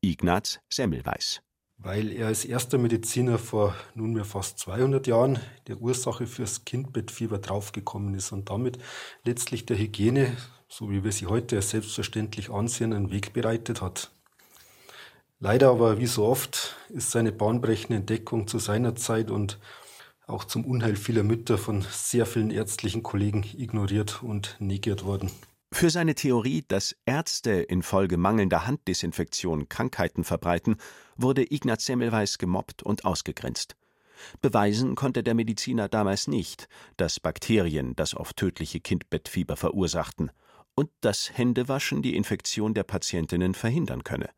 Ignaz 0.01 0.59
Semmelweis. 0.69 1.41
weil 1.81 2.11
er 2.11 2.27
als 2.27 2.45
erster 2.45 2.77
Mediziner 2.77 3.39
vor 3.39 3.73
nunmehr 3.95 4.25
fast 4.25 4.59
200 4.59 5.07
Jahren 5.07 5.39
der 5.67 5.77
Ursache 5.77 6.27
fürs 6.27 6.65
Kindbettfieber 6.65 7.39
draufgekommen 7.39 8.13
ist 8.13 8.31
und 8.31 8.49
damit 8.49 8.77
letztlich 9.23 9.65
der 9.65 9.77
Hygiene, 9.77 10.35
so 10.69 10.89
wie 10.91 11.03
wir 11.03 11.11
sie 11.11 11.25
heute 11.25 11.61
selbstverständlich 11.61 12.51
ansehen, 12.51 12.93
einen 12.93 13.11
Weg 13.11 13.33
bereitet 13.33 13.81
hat. 13.81 14.11
Leider 15.39 15.71
aber, 15.71 15.99
wie 15.99 16.05
so 16.05 16.25
oft, 16.25 16.75
ist 16.89 17.11
seine 17.11 17.31
bahnbrechende 17.31 17.95
Entdeckung 17.95 18.47
zu 18.47 18.59
seiner 18.59 18.95
Zeit 18.95 19.31
und 19.31 19.57
auch 20.27 20.43
zum 20.43 20.63
Unheil 20.65 20.95
vieler 20.95 21.23
Mütter 21.23 21.57
von 21.57 21.83
sehr 21.89 22.25
vielen 22.25 22.51
ärztlichen 22.51 23.01
Kollegen 23.01 23.43
ignoriert 23.57 24.21
und 24.21 24.57
negiert 24.59 25.03
worden. 25.05 25.31
Für 25.71 25.89
seine 25.89 26.13
Theorie, 26.13 26.63
dass 26.67 26.95
Ärzte 27.05 27.51
infolge 27.51 28.17
mangelnder 28.17 28.67
Handdesinfektion 28.67 29.69
Krankheiten 29.69 30.23
verbreiten, 30.23 30.77
wurde 31.15 31.51
Ignaz 31.51 31.85
Semmelweis 31.85 32.37
gemobbt 32.37 32.83
und 32.83 33.05
ausgegrenzt. 33.05 33.75
Beweisen 34.41 34.95
konnte 34.95 35.23
der 35.23 35.33
Mediziner 35.33 35.87
damals 35.87 36.27
nicht, 36.27 36.67
dass 36.97 37.19
Bakterien 37.19 37.95
das 37.95 38.15
oft 38.15 38.35
tödliche 38.35 38.81
Kindbettfieber 38.81 39.55
verursachten 39.55 40.31
und 40.79 40.89
dass 41.01 41.37
Händewaschen 41.37 42.01
die 42.01 42.15
Infektion 42.15 42.73
der 42.73 42.83
Patientinnen 42.83 43.53
verhindern 43.53 44.05
könne. 44.05 44.29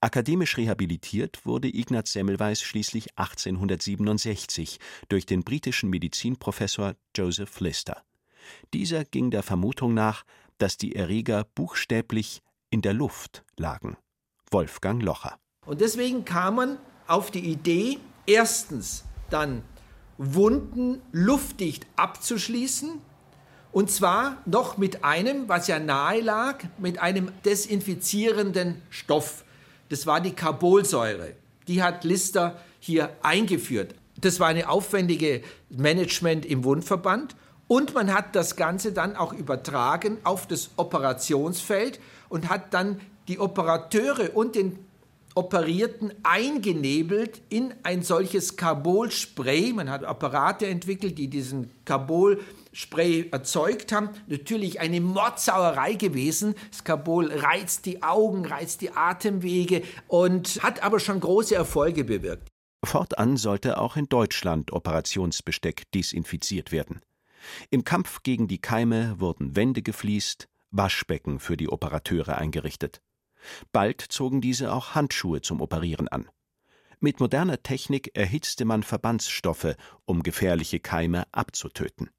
Akademisch 0.00 0.56
rehabilitiert 0.56 1.44
wurde 1.44 1.68
Ignaz 1.68 2.12
Semmelweis 2.12 2.62
schließlich 2.62 3.18
1867 3.18 4.80
durch 5.10 5.26
den 5.26 5.44
britischen 5.44 5.90
Medizinprofessor 5.90 6.94
Joseph 7.14 7.60
Lister. 7.60 8.02
Dieser 8.72 9.04
ging 9.04 9.30
der 9.30 9.42
Vermutung 9.42 9.92
nach, 9.92 10.24
dass 10.56 10.78
die 10.78 10.96
Erreger 10.96 11.44
buchstäblich 11.44 12.40
in 12.70 12.80
der 12.80 12.94
Luft 12.94 13.44
lagen. 13.58 13.98
Wolfgang 14.50 15.02
Locher. 15.02 15.38
Und 15.66 15.82
deswegen 15.82 16.24
kam 16.24 16.54
man 16.54 16.78
auf 17.06 17.30
die 17.30 17.44
Idee, 17.44 17.98
erstens 18.24 19.04
dann 19.28 19.62
Wunden 20.16 21.02
luftdicht 21.12 21.86
abzuschließen, 21.96 23.02
und 23.72 23.90
zwar 23.90 24.38
noch 24.46 24.78
mit 24.78 25.04
einem, 25.04 25.48
was 25.48 25.68
ja 25.68 25.78
nahe 25.78 26.20
lag, 26.20 26.64
mit 26.78 26.98
einem 26.98 27.30
desinfizierenden 27.44 28.80
Stoff. 28.90 29.44
Das 29.88 30.06
war 30.06 30.20
die 30.20 30.32
Carbolsäure. 30.32 31.34
Die 31.66 31.82
hat 31.82 32.04
Lister 32.04 32.58
hier 32.80 33.10
eingeführt. 33.22 33.94
Das 34.20 34.40
war 34.40 34.48
eine 34.48 34.68
aufwendige 34.68 35.42
Management 35.70 36.46
im 36.46 36.64
Wundverband. 36.64 37.36
Und 37.66 37.92
man 37.94 38.14
hat 38.14 38.34
das 38.34 38.56
Ganze 38.56 38.92
dann 38.92 39.14
auch 39.14 39.34
übertragen 39.34 40.18
auf 40.24 40.46
das 40.46 40.70
Operationsfeld 40.76 42.00
und 42.30 42.48
hat 42.48 42.72
dann 42.72 43.00
die 43.28 43.38
Operateure 43.38 44.34
und 44.34 44.54
den 44.54 44.78
Operierten 45.34 46.12
eingenebelt 46.24 47.42
in 47.50 47.72
ein 47.82 48.02
solches 48.02 48.56
Carbol-Spray. 48.56 49.72
Man 49.74 49.90
hat 49.90 50.02
Apparate 50.02 50.66
entwickelt, 50.66 51.18
die 51.18 51.28
diesen 51.28 51.70
Carbol-Spray 52.78 53.28
erzeugt 53.30 53.92
haben. 53.92 54.10
Natürlich 54.26 54.80
eine 54.80 55.00
Mordsauerei 55.00 55.94
gewesen. 55.94 56.54
Das 56.70 56.84
Carbol 56.84 57.32
reizt 57.32 57.86
die 57.86 58.02
Augen, 58.02 58.46
reizt 58.46 58.80
die 58.80 58.92
Atemwege 58.92 59.82
und 60.06 60.62
hat 60.62 60.82
aber 60.82 61.00
schon 61.00 61.20
große 61.20 61.54
Erfolge 61.54 62.04
bewirkt. 62.04 62.48
Fortan 62.84 63.36
sollte 63.36 63.78
auch 63.78 63.96
in 63.96 64.08
Deutschland 64.08 64.72
Operationsbesteck 64.72 65.90
desinfiziert 65.92 66.70
werden. 66.70 67.00
Im 67.70 67.84
Kampf 67.84 68.22
gegen 68.22 68.46
die 68.46 68.60
Keime 68.60 69.16
wurden 69.18 69.56
Wände 69.56 69.82
gefliest, 69.82 70.48
Waschbecken 70.70 71.40
für 71.40 71.56
die 71.56 71.68
Operateure 71.68 72.38
eingerichtet. 72.38 73.00
Bald 73.72 74.00
zogen 74.00 74.40
diese 74.40 74.72
auch 74.72 74.94
Handschuhe 74.94 75.40
zum 75.40 75.60
Operieren 75.60 76.08
an. 76.08 76.28
Mit 77.00 77.20
moderner 77.20 77.62
Technik 77.62 78.10
erhitzte 78.14 78.64
man 78.64 78.82
Verbandsstoffe, 78.82 79.76
um 80.04 80.22
gefährliche 80.22 80.80
Keime 80.80 81.24
abzutöten. 81.32 82.10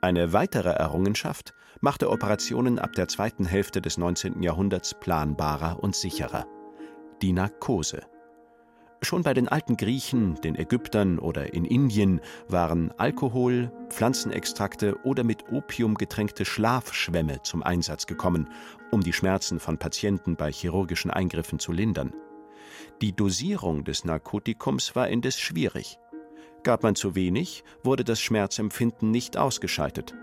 Eine 0.00 0.32
weitere 0.32 0.68
Errungenschaft 0.68 1.54
machte 1.80 2.10
Operationen 2.10 2.78
ab 2.78 2.92
der 2.92 3.08
zweiten 3.08 3.44
Hälfte 3.44 3.82
des 3.82 3.98
19. 3.98 4.44
Jahrhunderts 4.44 4.94
planbarer 4.94 5.82
und 5.82 5.96
sicherer. 5.96 6.46
Die 7.20 7.32
Narkose. 7.32 8.02
Schon 9.02 9.24
bei 9.24 9.34
den 9.34 9.48
alten 9.48 9.76
Griechen, 9.76 10.36
den 10.36 10.54
Ägyptern 10.54 11.18
oder 11.18 11.52
in 11.52 11.64
Indien 11.64 12.20
waren 12.48 12.92
Alkohol, 12.96 13.72
Pflanzenextrakte 13.90 14.96
oder 15.02 15.24
mit 15.24 15.50
Opium 15.50 15.96
getränkte 15.96 16.44
Schlafschwämme 16.44 17.42
zum 17.42 17.64
Einsatz 17.64 18.06
gekommen, 18.06 18.48
um 18.92 19.00
die 19.00 19.12
Schmerzen 19.12 19.58
von 19.58 19.78
Patienten 19.78 20.36
bei 20.36 20.52
chirurgischen 20.52 21.10
Eingriffen 21.10 21.58
zu 21.58 21.72
lindern. 21.72 22.12
Die 23.02 23.14
Dosierung 23.14 23.82
des 23.82 24.04
Narkotikums 24.04 24.94
war 24.94 25.08
indes 25.08 25.40
schwierig. 25.40 25.98
Gab 26.62 26.82
man 26.82 26.94
zu 26.94 27.14
wenig, 27.14 27.64
wurde 27.82 28.04
das 28.04 28.20
Schmerzempfinden 28.20 29.10
nicht 29.10 29.36
ausgeschaltet. 29.36 30.14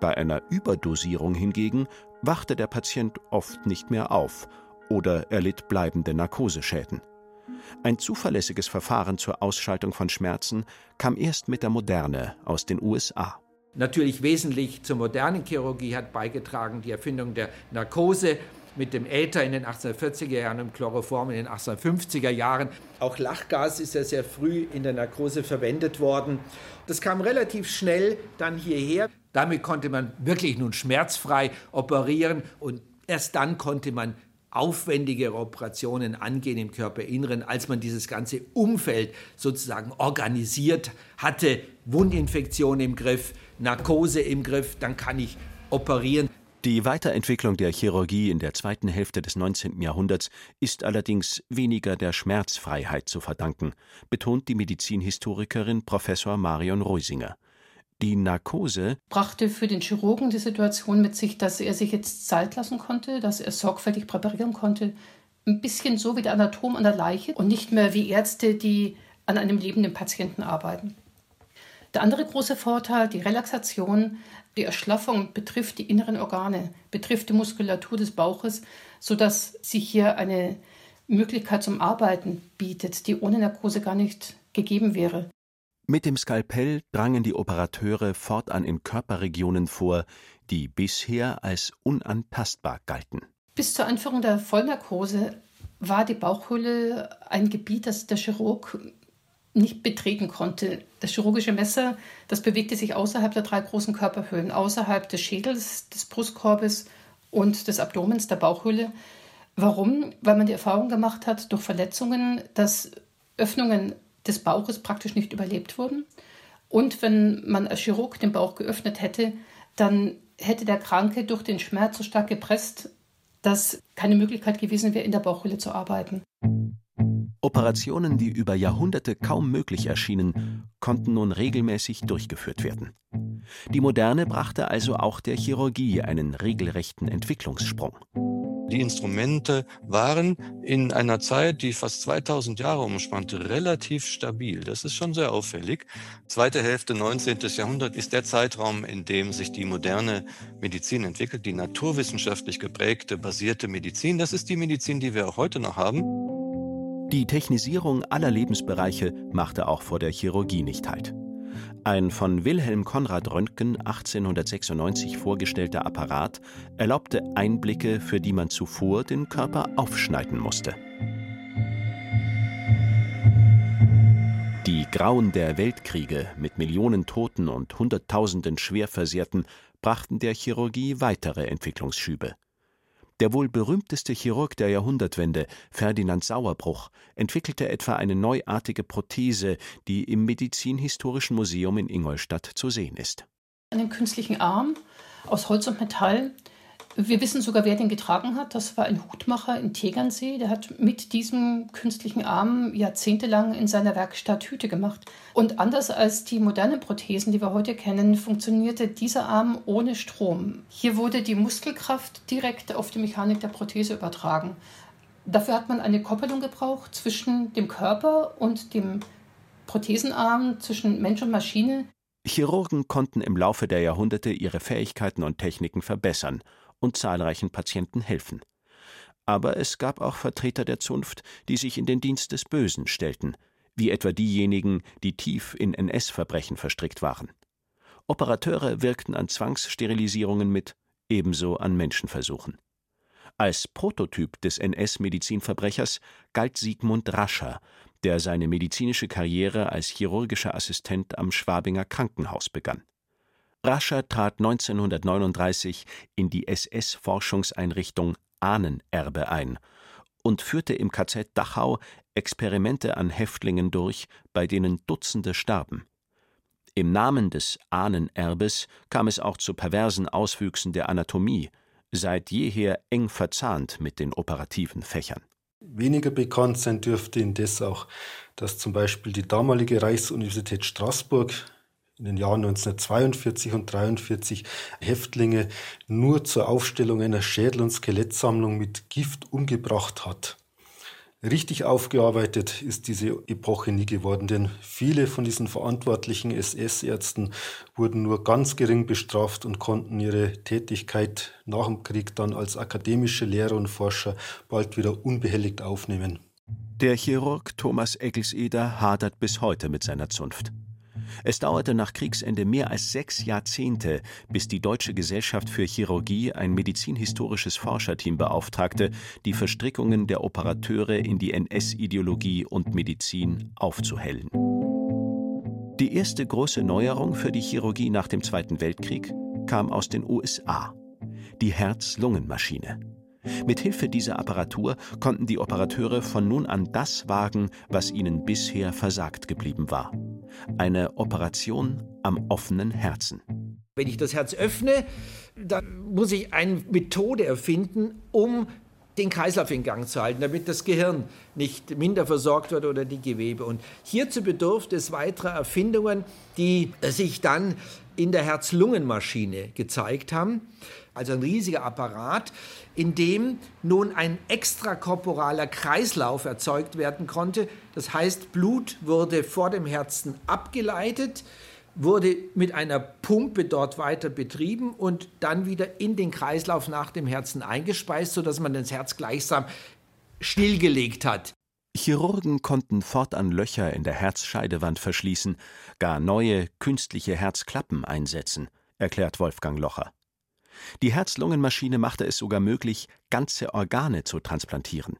Bei 0.00 0.16
einer 0.16 0.42
Überdosierung 0.50 1.34
hingegen 1.34 1.86
wachte 2.22 2.56
der 2.56 2.66
Patient 2.66 3.18
oft 3.30 3.66
nicht 3.66 3.90
mehr 3.90 4.10
auf 4.10 4.48
oder 4.88 5.30
erlitt 5.30 5.68
bleibende 5.68 6.14
Narkoseschäden. 6.14 7.00
Ein 7.82 7.98
zuverlässiges 7.98 8.66
Verfahren 8.66 9.18
zur 9.18 9.42
Ausschaltung 9.42 9.92
von 9.92 10.08
Schmerzen 10.08 10.64
kam 10.98 11.16
erst 11.16 11.48
mit 11.48 11.62
der 11.62 11.70
Moderne 11.70 12.36
aus 12.44 12.66
den 12.66 12.82
USA. 12.82 13.40
Natürlich 13.74 14.22
wesentlich 14.22 14.82
zur 14.82 14.96
modernen 14.96 15.44
Chirurgie 15.44 15.96
hat 15.96 16.12
beigetragen 16.12 16.80
die 16.82 16.92
Erfindung 16.92 17.34
der 17.34 17.48
Narkose 17.72 18.38
mit 18.76 18.92
dem 18.92 19.06
Äther 19.06 19.44
in 19.44 19.52
den 19.52 19.64
1840er 19.64 20.40
Jahren 20.40 20.60
und 20.60 20.74
Chloroform 20.74 21.30
in 21.30 21.36
den 21.36 21.48
1850er 21.48 22.30
Jahren. 22.30 22.68
Auch 23.00 23.18
Lachgas 23.18 23.80
ist 23.80 23.94
ja 23.94 24.04
sehr 24.04 24.24
früh 24.24 24.66
in 24.72 24.82
der 24.82 24.92
Narkose 24.92 25.44
verwendet 25.44 26.00
worden. 26.00 26.38
Das 26.86 27.00
kam 27.00 27.20
relativ 27.20 27.68
schnell 27.68 28.16
dann 28.38 28.56
hierher. 28.56 29.08
Damit 29.32 29.62
konnte 29.62 29.88
man 29.88 30.12
wirklich 30.18 30.58
nun 30.58 30.72
schmerzfrei 30.72 31.50
operieren 31.72 32.42
und 32.60 32.82
erst 33.06 33.34
dann 33.34 33.58
konnte 33.58 33.92
man 33.92 34.14
aufwendigere 34.54 35.34
Operationen 35.34 36.14
angehen 36.14 36.58
im 36.58 36.70
Körperinneren, 36.70 37.42
als 37.42 37.68
man 37.68 37.80
dieses 37.80 38.06
ganze 38.06 38.42
Umfeld 38.54 39.12
sozusagen 39.36 39.92
organisiert 39.98 40.92
hatte. 41.16 41.60
Wundinfektion 41.86 42.78
im 42.78 42.94
Griff, 42.94 43.32
Narkose 43.58 44.20
im 44.20 44.44
Griff, 44.44 44.76
dann 44.78 44.96
kann 44.96 45.18
ich 45.18 45.36
operieren. 45.70 46.30
Die 46.64 46.86
Weiterentwicklung 46.86 47.58
der 47.58 47.70
Chirurgie 47.70 48.30
in 48.30 48.38
der 48.38 48.54
zweiten 48.54 48.88
Hälfte 48.88 49.20
des 49.20 49.36
19. 49.36 49.82
Jahrhunderts 49.82 50.30
ist 50.60 50.82
allerdings 50.82 51.44
weniger 51.50 51.94
der 51.94 52.14
Schmerzfreiheit 52.14 53.06
zu 53.06 53.20
verdanken, 53.20 53.74
betont 54.08 54.48
die 54.48 54.54
Medizinhistorikerin 54.54 55.84
Professor 55.84 56.38
Marion 56.38 56.80
Reusinger. 56.80 57.36
Die 58.00 58.16
Narkose 58.16 58.96
brachte 59.10 59.50
für 59.50 59.66
den 59.66 59.82
Chirurgen 59.82 60.30
die 60.30 60.38
Situation 60.38 61.02
mit 61.02 61.16
sich, 61.16 61.36
dass 61.36 61.60
er 61.60 61.74
sich 61.74 61.92
jetzt 61.92 62.28
Zeit 62.28 62.56
lassen 62.56 62.78
konnte, 62.78 63.20
dass 63.20 63.42
er 63.42 63.52
sorgfältig 63.52 64.06
präparieren 64.06 64.54
konnte. 64.54 64.94
Ein 65.46 65.60
bisschen 65.60 65.98
so 65.98 66.16
wie 66.16 66.22
der 66.22 66.32
Anatom 66.32 66.76
an 66.76 66.82
der 66.84 66.96
Leiche 66.96 67.34
und 67.34 67.46
nicht 67.46 67.72
mehr 67.72 67.92
wie 67.92 68.08
Ärzte, 68.08 68.54
die 68.54 68.96
an 69.26 69.36
einem 69.36 69.58
lebenden 69.58 69.92
Patienten 69.92 70.42
arbeiten. 70.42 70.96
Der 71.94 72.02
andere 72.02 72.24
große 72.24 72.56
Vorteil, 72.56 73.08
die 73.08 73.20
Relaxation, 73.20 74.18
die 74.56 74.64
Erschlaffung 74.64 75.32
betrifft 75.32 75.78
die 75.78 75.88
inneren 75.88 76.16
Organe, 76.16 76.74
betrifft 76.90 77.28
die 77.28 77.34
Muskulatur 77.34 77.96
des 77.96 78.10
Bauches, 78.10 78.62
sodass 78.98 79.52
sich 79.62 79.88
hier 79.88 80.18
eine 80.18 80.56
Möglichkeit 81.06 81.62
zum 81.62 81.80
Arbeiten 81.80 82.42
bietet, 82.58 83.06
die 83.06 83.20
ohne 83.20 83.38
Narkose 83.38 83.80
gar 83.80 83.94
nicht 83.94 84.34
gegeben 84.52 84.94
wäre. 84.94 85.30
Mit 85.86 86.04
dem 86.04 86.16
Skalpell 86.16 86.80
drangen 86.92 87.22
die 87.22 87.34
Operateure 87.34 88.14
fortan 88.14 88.64
in 88.64 88.82
Körperregionen 88.82 89.66
vor, 89.68 90.04
die 90.50 90.66
bisher 90.66 91.44
als 91.44 91.72
unantastbar 91.82 92.80
galten. 92.86 93.20
Bis 93.54 93.74
zur 93.74 93.86
Einführung 93.86 94.20
der 94.20 94.38
Vollnarkose 94.38 95.42
war 95.78 96.04
die 96.04 96.14
Bauchhöhle 96.14 97.30
ein 97.30 97.50
Gebiet, 97.50 97.86
das 97.86 98.06
der 98.06 98.16
Chirurg 98.16 98.78
nicht 99.54 99.82
betreten 99.82 100.28
konnte. 100.28 100.82
Das 101.00 101.12
chirurgische 101.12 101.52
Messer, 101.52 101.96
das 102.28 102.42
bewegte 102.42 102.76
sich 102.76 102.94
außerhalb 102.94 103.32
der 103.32 103.42
drei 103.42 103.60
großen 103.60 103.94
Körperhöhlen, 103.94 104.50
außerhalb 104.50 105.08
des 105.08 105.20
Schädels, 105.20 105.88
des 105.88 106.04
Brustkorbes 106.04 106.86
und 107.30 107.68
des 107.68 107.80
Abdomens, 107.80 108.26
der 108.26 108.36
Bauchhöhle. 108.36 108.92
Warum? 109.56 110.12
Weil 110.20 110.36
man 110.36 110.46
die 110.46 110.52
Erfahrung 110.52 110.88
gemacht 110.88 111.26
hat, 111.26 111.52
durch 111.52 111.62
Verletzungen, 111.62 112.42
dass 112.54 112.90
Öffnungen 113.36 113.94
des 114.26 114.40
Bauches 114.40 114.80
praktisch 114.80 115.14
nicht 115.14 115.32
überlebt 115.32 115.78
wurden. 115.78 116.04
Und 116.68 117.02
wenn 117.02 117.48
man 117.48 117.68
als 117.68 117.80
Chirurg 117.80 118.18
den 118.18 118.32
Bauch 118.32 118.56
geöffnet 118.56 119.00
hätte, 119.00 119.32
dann 119.76 120.16
hätte 120.40 120.64
der 120.64 120.78
Kranke 120.78 121.24
durch 121.24 121.42
den 121.42 121.60
Schmerz 121.60 121.96
so 121.98 122.02
stark 122.02 122.28
gepresst, 122.28 122.90
dass 123.42 123.80
keine 123.94 124.16
Möglichkeit 124.16 124.58
gewesen 124.58 124.94
wäre, 124.94 125.04
in 125.04 125.12
der 125.12 125.20
Bauchhöhle 125.20 125.58
zu 125.58 125.70
arbeiten. 125.70 126.22
Operationen, 127.44 128.16
die 128.16 128.30
über 128.30 128.54
Jahrhunderte 128.54 129.16
kaum 129.16 129.50
möglich 129.50 129.86
erschienen, 129.86 130.64
konnten 130.80 131.14
nun 131.14 131.30
regelmäßig 131.30 132.00
durchgeführt 132.00 132.64
werden. 132.64 132.92
Die 133.70 133.80
Moderne 133.80 134.24
brachte 134.24 134.70
also 134.70 134.96
auch 134.96 135.20
der 135.20 135.36
Chirurgie 135.36 136.00
einen 136.00 136.34
regelrechten 136.34 137.06
Entwicklungssprung. 137.06 137.98
Die 138.70 138.80
Instrumente 138.80 139.66
waren 139.82 140.36
in 140.62 140.90
einer 140.90 141.20
Zeit, 141.20 141.60
die 141.60 141.74
fast 141.74 142.00
2000 142.02 142.60
Jahre 142.60 142.80
umspannte, 142.80 143.50
relativ 143.50 144.06
stabil. 144.06 144.60
Das 144.60 144.84
ist 144.84 144.94
schon 144.94 145.12
sehr 145.12 145.32
auffällig. 145.32 145.84
Zweite 146.26 146.62
Hälfte 146.62 146.94
19. 146.94 147.38
Jahrhundert 147.40 147.94
ist 147.94 148.14
der 148.14 148.24
Zeitraum, 148.24 148.84
in 148.84 149.04
dem 149.04 149.34
sich 149.34 149.52
die 149.52 149.66
moderne 149.66 150.24
Medizin 150.62 151.04
entwickelt, 151.04 151.44
die 151.44 151.52
naturwissenschaftlich 151.52 152.58
geprägte, 152.58 153.18
basierte 153.18 153.68
Medizin. 153.68 154.16
Das 154.16 154.32
ist 154.32 154.48
die 154.48 154.56
Medizin, 154.56 154.98
die 154.98 155.14
wir 155.14 155.28
auch 155.28 155.36
heute 155.36 155.60
noch 155.60 155.76
haben. 155.76 156.33
Die 157.14 157.26
Technisierung 157.26 158.02
aller 158.06 158.32
Lebensbereiche 158.32 159.14
machte 159.32 159.68
auch 159.68 159.82
vor 159.82 160.00
der 160.00 160.10
Chirurgie 160.10 160.64
nicht 160.64 160.88
Halt. 160.88 161.14
Ein 161.84 162.10
von 162.10 162.44
Wilhelm 162.44 162.84
Konrad 162.84 163.30
Röntgen 163.30 163.76
1896 163.76 165.16
vorgestellter 165.16 165.86
Apparat 165.86 166.40
erlaubte 166.76 167.22
Einblicke, 167.36 168.00
für 168.00 168.20
die 168.20 168.32
man 168.32 168.50
zuvor 168.50 169.04
den 169.04 169.28
Körper 169.28 169.66
aufschneiden 169.76 170.40
musste. 170.40 170.74
Die 174.66 174.84
Grauen 174.90 175.30
der 175.30 175.56
Weltkriege 175.56 176.26
mit 176.36 176.58
Millionen 176.58 177.06
Toten 177.06 177.48
und 177.48 177.78
Hunderttausenden 177.78 178.58
Schwerversehrten 178.58 179.46
brachten 179.82 180.18
der 180.18 180.34
Chirurgie 180.34 181.00
weitere 181.00 181.46
Entwicklungsschübe. 181.46 182.34
Der 183.20 183.32
wohl 183.32 183.48
berühmteste 183.48 184.12
Chirurg 184.12 184.56
der 184.56 184.70
Jahrhundertwende, 184.70 185.46
Ferdinand 185.70 186.24
Sauerbruch, 186.24 186.90
entwickelte 187.14 187.68
etwa 187.68 187.94
eine 187.94 188.16
neuartige 188.16 188.82
Prothese, 188.82 189.56
die 189.86 190.02
im 190.04 190.24
Medizinhistorischen 190.24 191.36
Museum 191.36 191.78
in 191.78 191.88
Ingolstadt 191.88 192.50
zu 192.54 192.70
sehen 192.70 192.96
ist. 192.96 193.26
Einen 193.70 193.88
künstlichen 193.88 194.40
Arm 194.40 194.74
aus 195.26 195.48
Holz 195.48 195.68
und 195.68 195.80
Metall, 195.80 196.34
wir 196.96 197.20
wissen 197.20 197.42
sogar, 197.42 197.64
wer 197.64 197.74
den 197.74 197.88
getragen 197.88 198.36
hat. 198.36 198.54
Das 198.54 198.76
war 198.76 198.84
ein 198.86 199.02
Hutmacher 199.10 199.58
in 199.58 199.72
Tegernsee. 199.74 200.38
Der 200.38 200.48
hat 200.48 200.78
mit 200.78 201.12
diesem 201.12 201.70
künstlichen 201.72 202.24
Arm 202.24 202.72
jahrzehntelang 202.74 203.54
in 203.54 203.66
seiner 203.66 203.96
Werkstatt 203.96 204.44
Hüte 204.44 204.68
gemacht. 204.68 205.10
Und 205.32 205.58
anders 205.58 205.90
als 205.90 206.24
die 206.24 206.38
modernen 206.38 206.78
Prothesen, 206.78 207.32
die 207.32 207.40
wir 207.40 207.52
heute 207.52 207.74
kennen, 207.74 208.14
funktionierte 208.14 208.86
dieser 208.86 209.26
Arm 209.28 209.58
ohne 209.66 209.96
Strom. 209.96 210.62
Hier 210.68 210.96
wurde 210.96 211.22
die 211.22 211.34
Muskelkraft 211.34 212.30
direkt 212.30 212.74
auf 212.74 212.90
die 212.90 213.00
Mechanik 213.00 213.40
der 213.40 213.48
Prothese 213.48 213.94
übertragen. 213.94 214.56
Dafür 215.26 215.54
hat 215.54 215.68
man 215.68 215.80
eine 215.80 216.02
Koppelung 216.02 216.40
gebraucht 216.40 216.94
zwischen 216.94 217.52
dem 217.54 217.66
Körper 217.66 218.40
und 218.40 218.74
dem 218.74 219.00
Prothesenarm, 219.66 220.60
zwischen 220.60 221.00
Mensch 221.02 221.22
und 221.22 221.30
Maschine. 221.30 221.86
Chirurgen 222.26 222.88
konnten 222.88 223.20
im 223.20 223.36
Laufe 223.36 223.66
der 223.66 223.80
Jahrhunderte 223.80 224.30
ihre 224.30 224.60
Fähigkeiten 224.60 225.22
und 225.22 225.38
Techniken 225.38 225.82
verbessern 225.82 226.42
und 226.84 226.96
zahlreichen 226.96 227.50
Patienten 227.50 228.00
helfen. 228.00 228.40
Aber 229.26 229.56
es 229.56 229.78
gab 229.78 230.00
auch 230.00 230.14
Vertreter 230.14 230.64
der 230.64 230.78
Zunft, 230.78 231.22
die 231.48 231.56
sich 231.56 231.78
in 231.78 231.86
den 231.86 232.00
Dienst 232.00 232.30
des 232.32 232.44
Bösen 232.44 232.86
stellten, 232.86 233.36
wie 233.74 233.90
etwa 233.90 234.12
diejenigen, 234.12 234.82
die 235.02 235.16
tief 235.16 235.56
in 235.58 235.74
NS-Verbrechen 235.74 236.56
verstrickt 236.56 237.02
waren. 237.02 237.32
Operateure 238.06 238.82
wirkten 238.82 239.14
an 239.14 239.28
Zwangssterilisierungen 239.28 240.50
mit, 240.50 240.76
ebenso 241.08 241.56
an 241.56 241.74
Menschenversuchen. 241.76 242.58
Als 243.38 243.66
Prototyp 243.66 244.40
des 244.42 244.58
NS-Medizinverbrechers 244.58 246.00
galt 246.34 246.56
Sigmund 246.56 247.12
Rascher, 247.12 247.60
der 248.04 248.20
seine 248.20 248.46
medizinische 248.46 249.08
Karriere 249.08 249.72
als 249.72 249.88
chirurgischer 249.88 250.54
Assistent 250.54 251.18
am 251.18 251.32
Schwabinger 251.32 251.86
Krankenhaus 251.86 252.50
begann. 252.50 252.84
Rascher 253.64 254.06
trat 254.06 254.40
1939 254.40 255.84
in 256.16 256.28
die 256.28 256.46
SS-Forschungseinrichtung 256.46 258.16
Ahnenerbe 258.38 259.30
ein 259.30 259.58
und 260.22 260.42
führte 260.42 260.74
im 260.74 260.90
KZ 260.92 261.30
Dachau 261.32 261.78
Experimente 262.14 262.98
an 262.98 263.08
Häftlingen 263.08 263.70
durch, 263.70 264.06
bei 264.34 264.46
denen 264.46 264.82
Dutzende 264.86 265.32
starben. 265.32 265.86
Im 266.74 266.92
Namen 266.92 267.30
des 267.30 267.58
Ahnenerbes 267.70 268.66
kam 268.90 269.08
es 269.08 269.18
auch 269.18 269.38
zu 269.38 269.54
perversen 269.54 270.10
Auswüchsen 270.10 270.74
der 270.74 270.90
Anatomie, 270.90 271.48
seit 271.90 272.30
jeher 272.30 272.80
eng 272.90 273.08
verzahnt 273.08 273.80
mit 273.80 273.98
den 273.98 274.12
operativen 274.12 274.82
Fächern. 274.82 275.22
Weniger 275.60 276.10
bekannt 276.10 276.58
sein 276.58 276.82
dürfte 276.82 277.20
indes 277.20 277.62
auch, 277.62 277.86
dass 278.36 278.58
zum 278.58 278.74
Beispiel 278.74 279.12
die 279.12 279.26
damalige 279.26 279.80
Reichsuniversität 279.80 280.66
Straßburg 280.66 281.32
in 281.98 282.04
den 282.06 282.16
Jahren 282.16 282.44
1942 282.44 283.52
und 283.52 283.72
1943 283.74 284.44
Häftlinge 284.80 285.48
nur 285.86 286.24
zur 286.24 286.48
Aufstellung 286.48 287.02
einer 287.02 287.22
Schädel- 287.22 287.62
und 287.62 287.70
Skelettsammlung 287.70 288.58
mit 288.58 288.90
Gift 288.90 289.32
umgebracht 289.32 290.04
hat. 290.06 290.36
Richtig 291.24 291.64
aufgearbeitet 291.64 292.60
ist 292.60 292.86
diese 292.86 293.08
Epoche 293.28 293.72
nie 293.72 293.86
geworden, 293.86 294.26
denn 294.26 294.50
viele 294.60 295.06
von 295.06 295.24
diesen 295.24 295.48
verantwortlichen 295.48 296.30
SS-Ärzten 296.30 297.32
wurden 297.74 298.02
nur 298.02 298.24
ganz 298.24 298.56
gering 298.56 298.84
bestraft 298.84 299.46
und 299.46 299.58
konnten 299.58 300.00
ihre 300.00 300.34
Tätigkeit 300.44 301.32
nach 301.46 301.64
dem 301.64 301.82
Krieg 301.82 302.14
dann 302.14 302.34
als 302.34 302.58
akademische 302.58 303.24
Lehrer 303.24 303.56
und 303.56 303.68
Forscher 303.68 304.16
bald 304.50 304.76
wieder 304.76 305.06
unbehelligt 305.06 305.62
aufnehmen. 305.62 306.18
Der 306.46 306.94
Chirurg 306.94 307.56
Thomas 307.56 307.96
Eggelseder 307.98 308.82
hadert 308.82 309.18
bis 309.18 309.40
heute 309.40 309.70
mit 309.70 309.82
seiner 309.82 310.10
Zunft. 310.10 310.52
Es 311.24 311.38
dauerte 311.38 311.74
nach 311.74 311.92
Kriegsende 311.92 312.44
mehr 312.44 312.70
als 312.70 312.92
sechs 312.92 313.24
Jahrzehnte, 313.24 314.02
bis 314.28 314.48
die 314.48 314.60
Deutsche 314.60 314.94
Gesellschaft 314.94 315.48
für 315.48 315.64
Chirurgie 315.64 316.32
ein 316.32 316.52
medizinhistorisches 316.54 317.56
Forscherteam 317.56 318.16
beauftragte, 318.16 318.90
die 319.24 319.32
Verstrickungen 319.32 320.06
der 320.06 320.22
Operateure 320.22 320.98
in 320.98 321.18
die 321.18 321.32
NS-Ideologie 321.32 322.44
und 322.44 322.74
Medizin 322.74 323.52
aufzuhellen. 323.56 324.28
Die 325.80 325.94
erste 325.94 326.24
große 326.24 326.62
Neuerung 326.62 327.14
für 327.14 327.32
die 327.32 327.40
Chirurgie 327.40 327.90
nach 327.90 328.06
dem 328.06 328.22
Zweiten 328.22 328.60
Weltkrieg 328.60 329.12
kam 329.46 329.72
aus 329.72 329.88
den 329.88 330.08
USA. 330.08 330.72
Die 331.42 331.52
Herz-Lungen-Maschine. 331.52 332.93
Mit 333.46 333.60
Hilfe 333.60 333.88
dieser 333.88 334.18
Apparatur 334.18 334.76
konnten 335.00 335.26
die 335.26 335.38
Operateure 335.38 336.02
von 336.02 336.28
nun 336.28 336.46
an 336.46 336.68
das 336.72 337.08
wagen, 337.08 337.50
was 337.68 337.90
ihnen 337.90 338.24
bisher 338.24 338.72
versagt 338.72 339.28
geblieben 339.28 339.70
war. 339.70 339.92
Eine 340.58 340.96
Operation 340.98 341.82
am 342.02 342.26
offenen 342.28 342.70
Herzen. 342.70 343.22
Wenn 343.76 343.88
ich 343.88 343.96
das 343.96 344.14
Herz 344.14 344.34
öffne, 344.34 344.84
dann 345.36 345.78
muss 345.80 346.12
ich 346.12 346.32
eine 346.32 346.62
Methode 346.70 347.26
erfinden, 347.26 348.02
um 348.12 348.46
den 348.98 349.10
Kreislauf 349.10 349.50
in 349.50 349.62
Gang 349.62 349.88
zu 349.88 350.00
halten, 350.00 350.20
damit 350.20 350.48
das 350.48 350.64
Gehirn 350.64 351.04
nicht 351.34 351.76
minder 351.76 352.06
versorgt 352.06 352.52
wird 352.52 352.64
oder 352.64 352.84
die 352.84 353.00
Gewebe. 353.00 353.44
Und 353.44 353.60
hierzu 353.82 354.22
bedurfte 354.22 354.76
es 354.76 354.92
weiterer 354.92 355.30
Erfindungen, 355.30 356.04
die 356.36 356.72
sich 356.82 357.20
dann 357.20 357.56
in 357.96 358.12
der 358.12 358.22
Herz-Lungen-Maschine 358.22 359.48
gezeigt 359.54 360.12
haben. 360.12 360.42
Also 360.94 361.12
ein 361.12 361.20
riesiger 361.20 361.64
Apparat, 361.64 362.32
in 362.76 362.94
dem 362.94 363.38
nun 363.62 363.94
ein 363.94 364.18
extrakorporaler 364.28 365.48
Kreislauf 365.48 366.24
erzeugt 366.24 366.78
werden 366.78 367.06
konnte. 367.06 367.48
Das 367.74 367.92
heißt, 367.92 368.30
Blut 368.32 368.78
wurde 368.80 369.24
vor 369.24 369.50
dem 369.50 369.66
Herzen 369.66 370.14
abgeleitet, 370.26 371.24
wurde 371.74 372.16
mit 372.34 372.52
einer 372.52 372.78
Pumpe 372.78 373.44
dort 373.44 373.78
weiter 373.78 374.08
betrieben 374.08 374.74
und 374.74 375.08
dann 375.20 375.46
wieder 375.46 375.80
in 375.80 375.96
den 375.96 376.10
Kreislauf 376.10 376.68
nach 376.68 376.90
dem 376.90 377.06
Herzen 377.06 377.42
eingespeist, 377.42 378.14
sodass 378.14 378.40
man 378.40 378.54
das 378.54 378.70
Herz 378.70 378.96
gleichsam 378.96 379.46
stillgelegt 380.20 381.04
hat. 381.04 381.34
Chirurgen 381.76 382.40
konnten 382.40 382.82
fortan 382.82 383.32
Löcher 383.32 383.72
in 383.72 383.82
der 383.82 383.94
Herzscheidewand 383.94 384.78
verschließen, 384.78 385.36
gar 385.80 385.98
neue 385.98 386.46
künstliche 386.60 387.16
Herzklappen 387.16 387.84
einsetzen, 387.84 388.48
erklärt 388.78 389.18
Wolfgang 389.18 389.58
Locher. 389.58 389.92
Die 390.82 390.92
Herz-Lungen-Maschine 390.92 391.78
machte 391.78 392.06
es 392.06 392.16
sogar 392.16 392.38
möglich, 392.38 392.88
ganze 393.10 393.52
Organe 393.54 394.04
zu 394.04 394.20
transplantieren. 394.20 394.98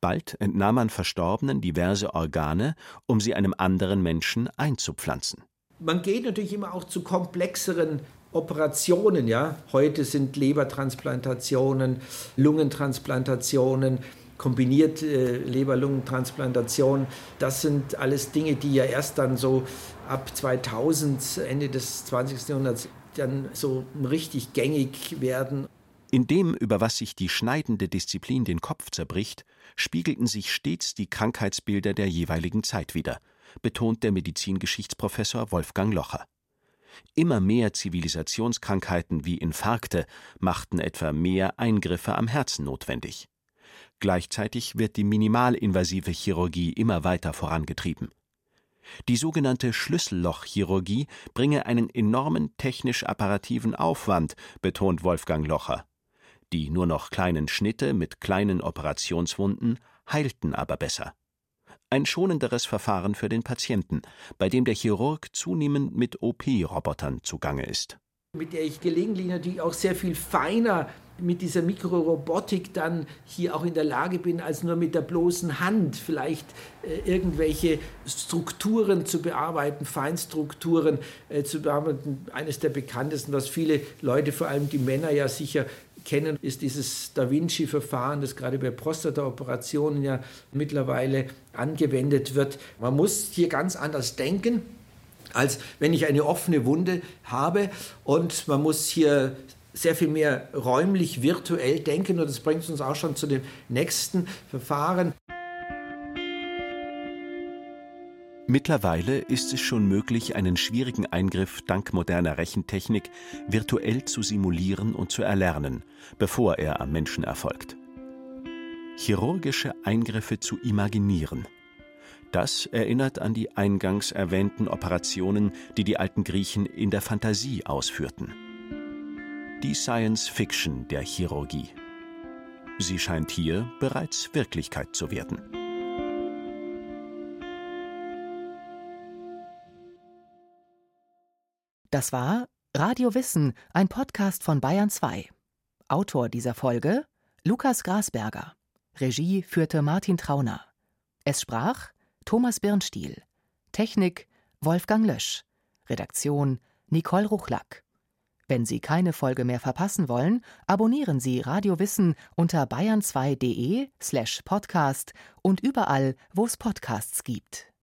Bald 0.00 0.40
entnahm 0.40 0.76
man 0.76 0.90
Verstorbenen 0.90 1.60
diverse 1.60 2.14
Organe, 2.14 2.76
um 3.06 3.20
sie 3.20 3.34
einem 3.34 3.54
anderen 3.58 4.00
Menschen 4.00 4.48
einzupflanzen. 4.56 5.42
Man 5.80 6.02
geht 6.02 6.24
natürlich 6.24 6.52
immer 6.52 6.74
auch 6.74 6.84
zu 6.84 7.02
komplexeren 7.02 8.00
Operationen, 8.32 9.28
ja. 9.28 9.56
Heute 9.72 10.04
sind 10.04 10.36
Lebertransplantationen, 10.36 12.00
Lungentransplantationen, 12.36 13.98
kombiniert 14.38 15.02
äh, 15.02 15.36
Leber-Lungentransplantation. 15.38 17.06
Das 17.38 17.62
sind 17.62 17.96
alles 17.96 18.32
Dinge, 18.32 18.56
die 18.56 18.74
ja 18.74 18.84
erst 18.84 19.18
dann 19.18 19.36
so 19.36 19.62
ab 20.08 20.34
2000, 20.36 21.38
Ende 21.48 21.68
des 21.68 22.04
20. 22.06 22.48
Jahrhunderts 22.48 22.88
dann 23.14 23.48
so 23.52 23.84
richtig 24.08 24.52
gängig 24.52 25.20
werden. 25.20 25.66
In 26.10 26.26
dem, 26.26 26.54
über 26.54 26.80
was 26.80 26.98
sich 26.98 27.14
die 27.14 27.28
schneidende 27.28 27.88
Disziplin 27.88 28.44
den 28.44 28.60
Kopf 28.60 28.90
zerbricht, 28.90 29.44
spiegelten 29.76 30.26
sich 30.26 30.52
stets 30.52 30.94
die 30.94 31.08
Krankheitsbilder 31.08 31.92
der 31.94 32.08
jeweiligen 32.08 32.62
Zeit 32.62 32.94
wider, 32.94 33.20
betont 33.62 34.02
der 34.02 34.12
Medizingeschichtsprofessor 34.12 35.52
Wolfgang 35.52 35.92
Locher. 35.92 36.26
Immer 37.14 37.40
mehr 37.40 37.72
Zivilisationskrankheiten 37.72 39.24
wie 39.24 39.38
Infarkte 39.38 40.06
machten 40.38 40.78
etwa 40.78 41.12
mehr 41.12 41.58
Eingriffe 41.58 42.16
am 42.16 42.28
Herzen 42.28 42.64
notwendig. 42.64 43.28
Gleichzeitig 44.00 44.78
wird 44.78 44.96
die 44.96 45.04
minimalinvasive 45.04 46.10
Chirurgie 46.10 46.72
immer 46.72 47.04
weiter 47.04 47.32
vorangetrieben. 47.32 48.10
Die 49.08 49.16
sogenannte 49.16 49.72
Schlüssellochchirurgie 49.72 51.06
bringe 51.34 51.66
einen 51.66 51.90
enormen 51.90 52.56
technisch-apparativen 52.56 53.74
Aufwand, 53.74 54.34
betont 54.62 55.02
Wolfgang 55.02 55.46
Locher. 55.46 55.84
Die 56.52 56.70
nur 56.70 56.86
noch 56.86 57.10
kleinen 57.10 57.48
Schnitte 57.48 57.92
mit 57.92 58.20
kleinen 58.20 58.60
Operationswunden 58.62 59.78
heilten 60.10 60.54
aber 60.54 60.76
besser. 60.76 61.14
Ein 61.90 62.04
schonenderes 62.04 62.66
Verfahren 62.66 63.14
für 63.14 63.30
den 63.30 63.42
Patienten, 63.42 64.02
bei 64.36 64.50
dem 64.50 64.66
der 64.66 64.74
Chirurg 64.74 65.34
zunehmend 65.34 65.96
mit 65.96 66.20
OP-Robotern 66.20 67.20
zugange 67.22 67.64
ist. 67.64 67.96
Mit 68.36 68.52
der 68.52 68.62
ich 68.62 68.80
gelegentlich 68.80 69.26
natürlich 69.26 69.62
auch 69.62 69.72
sehr 69.72 69.94
viel 69.94 70.14
feiner 70.14 70.90
mit 71.18 71.40
dieser 71.40 71.62
Mikrorobotik 71.62 72.74
dann 72.74 73.06
hier 73.24 73.56
auch 73.56 73.64
in 73.64 73.74
der 73.74 73.84
Lage 73.84 74.18
bin, 74.18 74.40
als 74.40 74.62
nur 74.62 74.76
mit 74.76 74.94
der 74.94 75.00
bloßen 75.00 75.60
Hand 75.60 75.96
vielleicht 75.96 76.46
äh, 76.82 77.10
irgendwelche 77.10 77.78
Strukturen 78.06 79.06
zu 79.06 79.22
bearbeiten, 79.22 79.84
Feinstrukturen 79.84 80.98
äh, 81.28 81.42
zu 81.42 81.62
bearbeiten. 81.62 82.26
Eines 82.32 82.58
der 82.58 82.68
bekanntesten, 82.68 83.32
was 83.32 83.48
viele 83.48 83.80
Leute, 84.00 84.30
vor 84.32 84.48
allem 84.48 84.68
die 84.68 84.78
Männer 84.78 85.10
ja 85.10 85.26
sicher 85.26 85.64
kennen, 86.08 86.38
ist 86.40 86.62
dieses 86.62 87.12
Da 87.12 87.30
Vinci-Verfahren, 87.30 88.22
das 88.22 88.34
gerade 88.34 88.58
bei 88.58 88.70
Prostata-Operationen 88.70 90.02
ja 90.02 90.20
mittlerweile 90.52 91.26
angewendet 91.52 92.34
wird. 92.34 92.58
Man 92.80 92.96
muss 92.96 93.28
hier 93.32 93.48
ganz 93.48 93.76
anders 93.76 94.16
denken 94.16 94.62
als 95.34 95.58
wenn 95.78 95.92
ich 95.92 96.06
eine 96.06 96.24
offene 96.24 96.64
Wunde 96.64 97.02
habe 97.24 97.68
und 98.02 98.48
man 98.48 98.62
muss 98.62 98.86
hier 98.86 99.36
sehr 99.74 99.94
viel 99.94 100.08
mehr 100.08 100.48
räumlich, 100.54 101.22
virtuell 101.22 101.80
denken 101.80 102.18
und 102.18 102.28
das 102.28 102.40
bringt 102.40 102.68
uns 102.68 102.80
auch 102.80 102.96
schon 102.96 103.14
zu 103.14 103.26
dem 103.26 103.42
nächsten 103.68 104.26
Verfahren. 104.50 105.12
Mittlerweile 108.50 109.18
ist 109.18 109.52
es 109.52 109.60
schon 109.60 109.86
möglich, 109.86 110.34
einen 110.34 110.56
schwierigen 110.56 111.04
Eingriff 111.04 111.60
dank 111.66 111.92
moderner 111.92 112.38
Rechentechnik 112.38 113.10
virtuell 113.46 114.06
zu 114.06 114.22
simulieren 114.22 114.94
und 114.94 115.12
zu 115.12 115.22
erlernen, 115.22 115.84
bevor 116.18 116.58
er 116.58 116.80
am 116.80 116.90
Menschen 116.90 117.24
erfolgt. 117.24 117.76
Chirurgische 118.96 119.74
Eingriffe 119.84 120.40
zu 120.40 120.56
imaginieren. 120.60 121.46
Das 122.32 122.64
erinnert 122.64 123.18
an 123.18 123.34
die 123.34 123.54
eingangs 123.54 124.12
erwähnten 124.12 124.66
Operationen, 124.66 125.52
die 125.76 125.84
die 125.84 125.98
alten 125.98 126.24
Griechen 126.24 126.64
in 126.64 126.90
der 126.90 127.02
Fantasie 127.02 127.66
ausführten. 127.66 128.32
Die 129.62 129.74
Science 129.74 130.26
Fiction 130.26 130.88
der 130.88 131.02
Chirurgie. 131.02 131.68
Sie 132.78 132.98
scheint 132.98 133.30
hier 133.30 133.70
bereits 133.78 134.30
Wirklichkeit 134.32 134.96
zu 134.96 135.10
werden. 135.10 135.57
Das 141.90 142.12
war 142.12 142.48
Radio 142.76 143.14
Wissen, 143.14 143.54
ein 143.72 143.88
Podcast 143.88 144.42
von 144.42 144.60
Bayern 144.60 144.90
2. 144.90 145.30
Autor 145.88 146.28
dieser 146.28 146.52
Folge 146.52 147.06
Lukas 147.44 147.82
Grasberger. 147.82 148.52
Regie 148.98 149.42
führte 149.42 149.80
Martin 149.80 150.18
Trauner. 150.18 150.66
Es 151.24 151.40
sprach 151.40 151.88
Thomas 152.26 152.60
Birnstiel. 152.60 153.22
Technik 153.72 154.28
Wolfgang 154.60 155.06
Lösch. 155.06 155.44
Redaktion 155.88 156.60
Nicole 156.88 157.26
Ruchlack. 157.26 157.84
Wenn 158.48 158.66
Sie 158.66 158.80
keine 158.80 159.14
Folge 159.14 159.46
mehr 159.46 159.60
verpassen 159.60 160.10
wollen, 160.10 160.44
abonnieren 160.66 161.20
Sie 161.20 161.40
Radio 161.40 161.78
Wissen 161.78 162.16
unter 162.36 162.64
bayern2.de 162.64 163.88
slash 164.02 164.42
podcast 164.44 165.14
und 165.40 165.60
überall, 165.60 166.16
wo 166.34 166.44
es 166.44 166.58
Podcasts 166.58 167.24
gibt. 167.24 167.72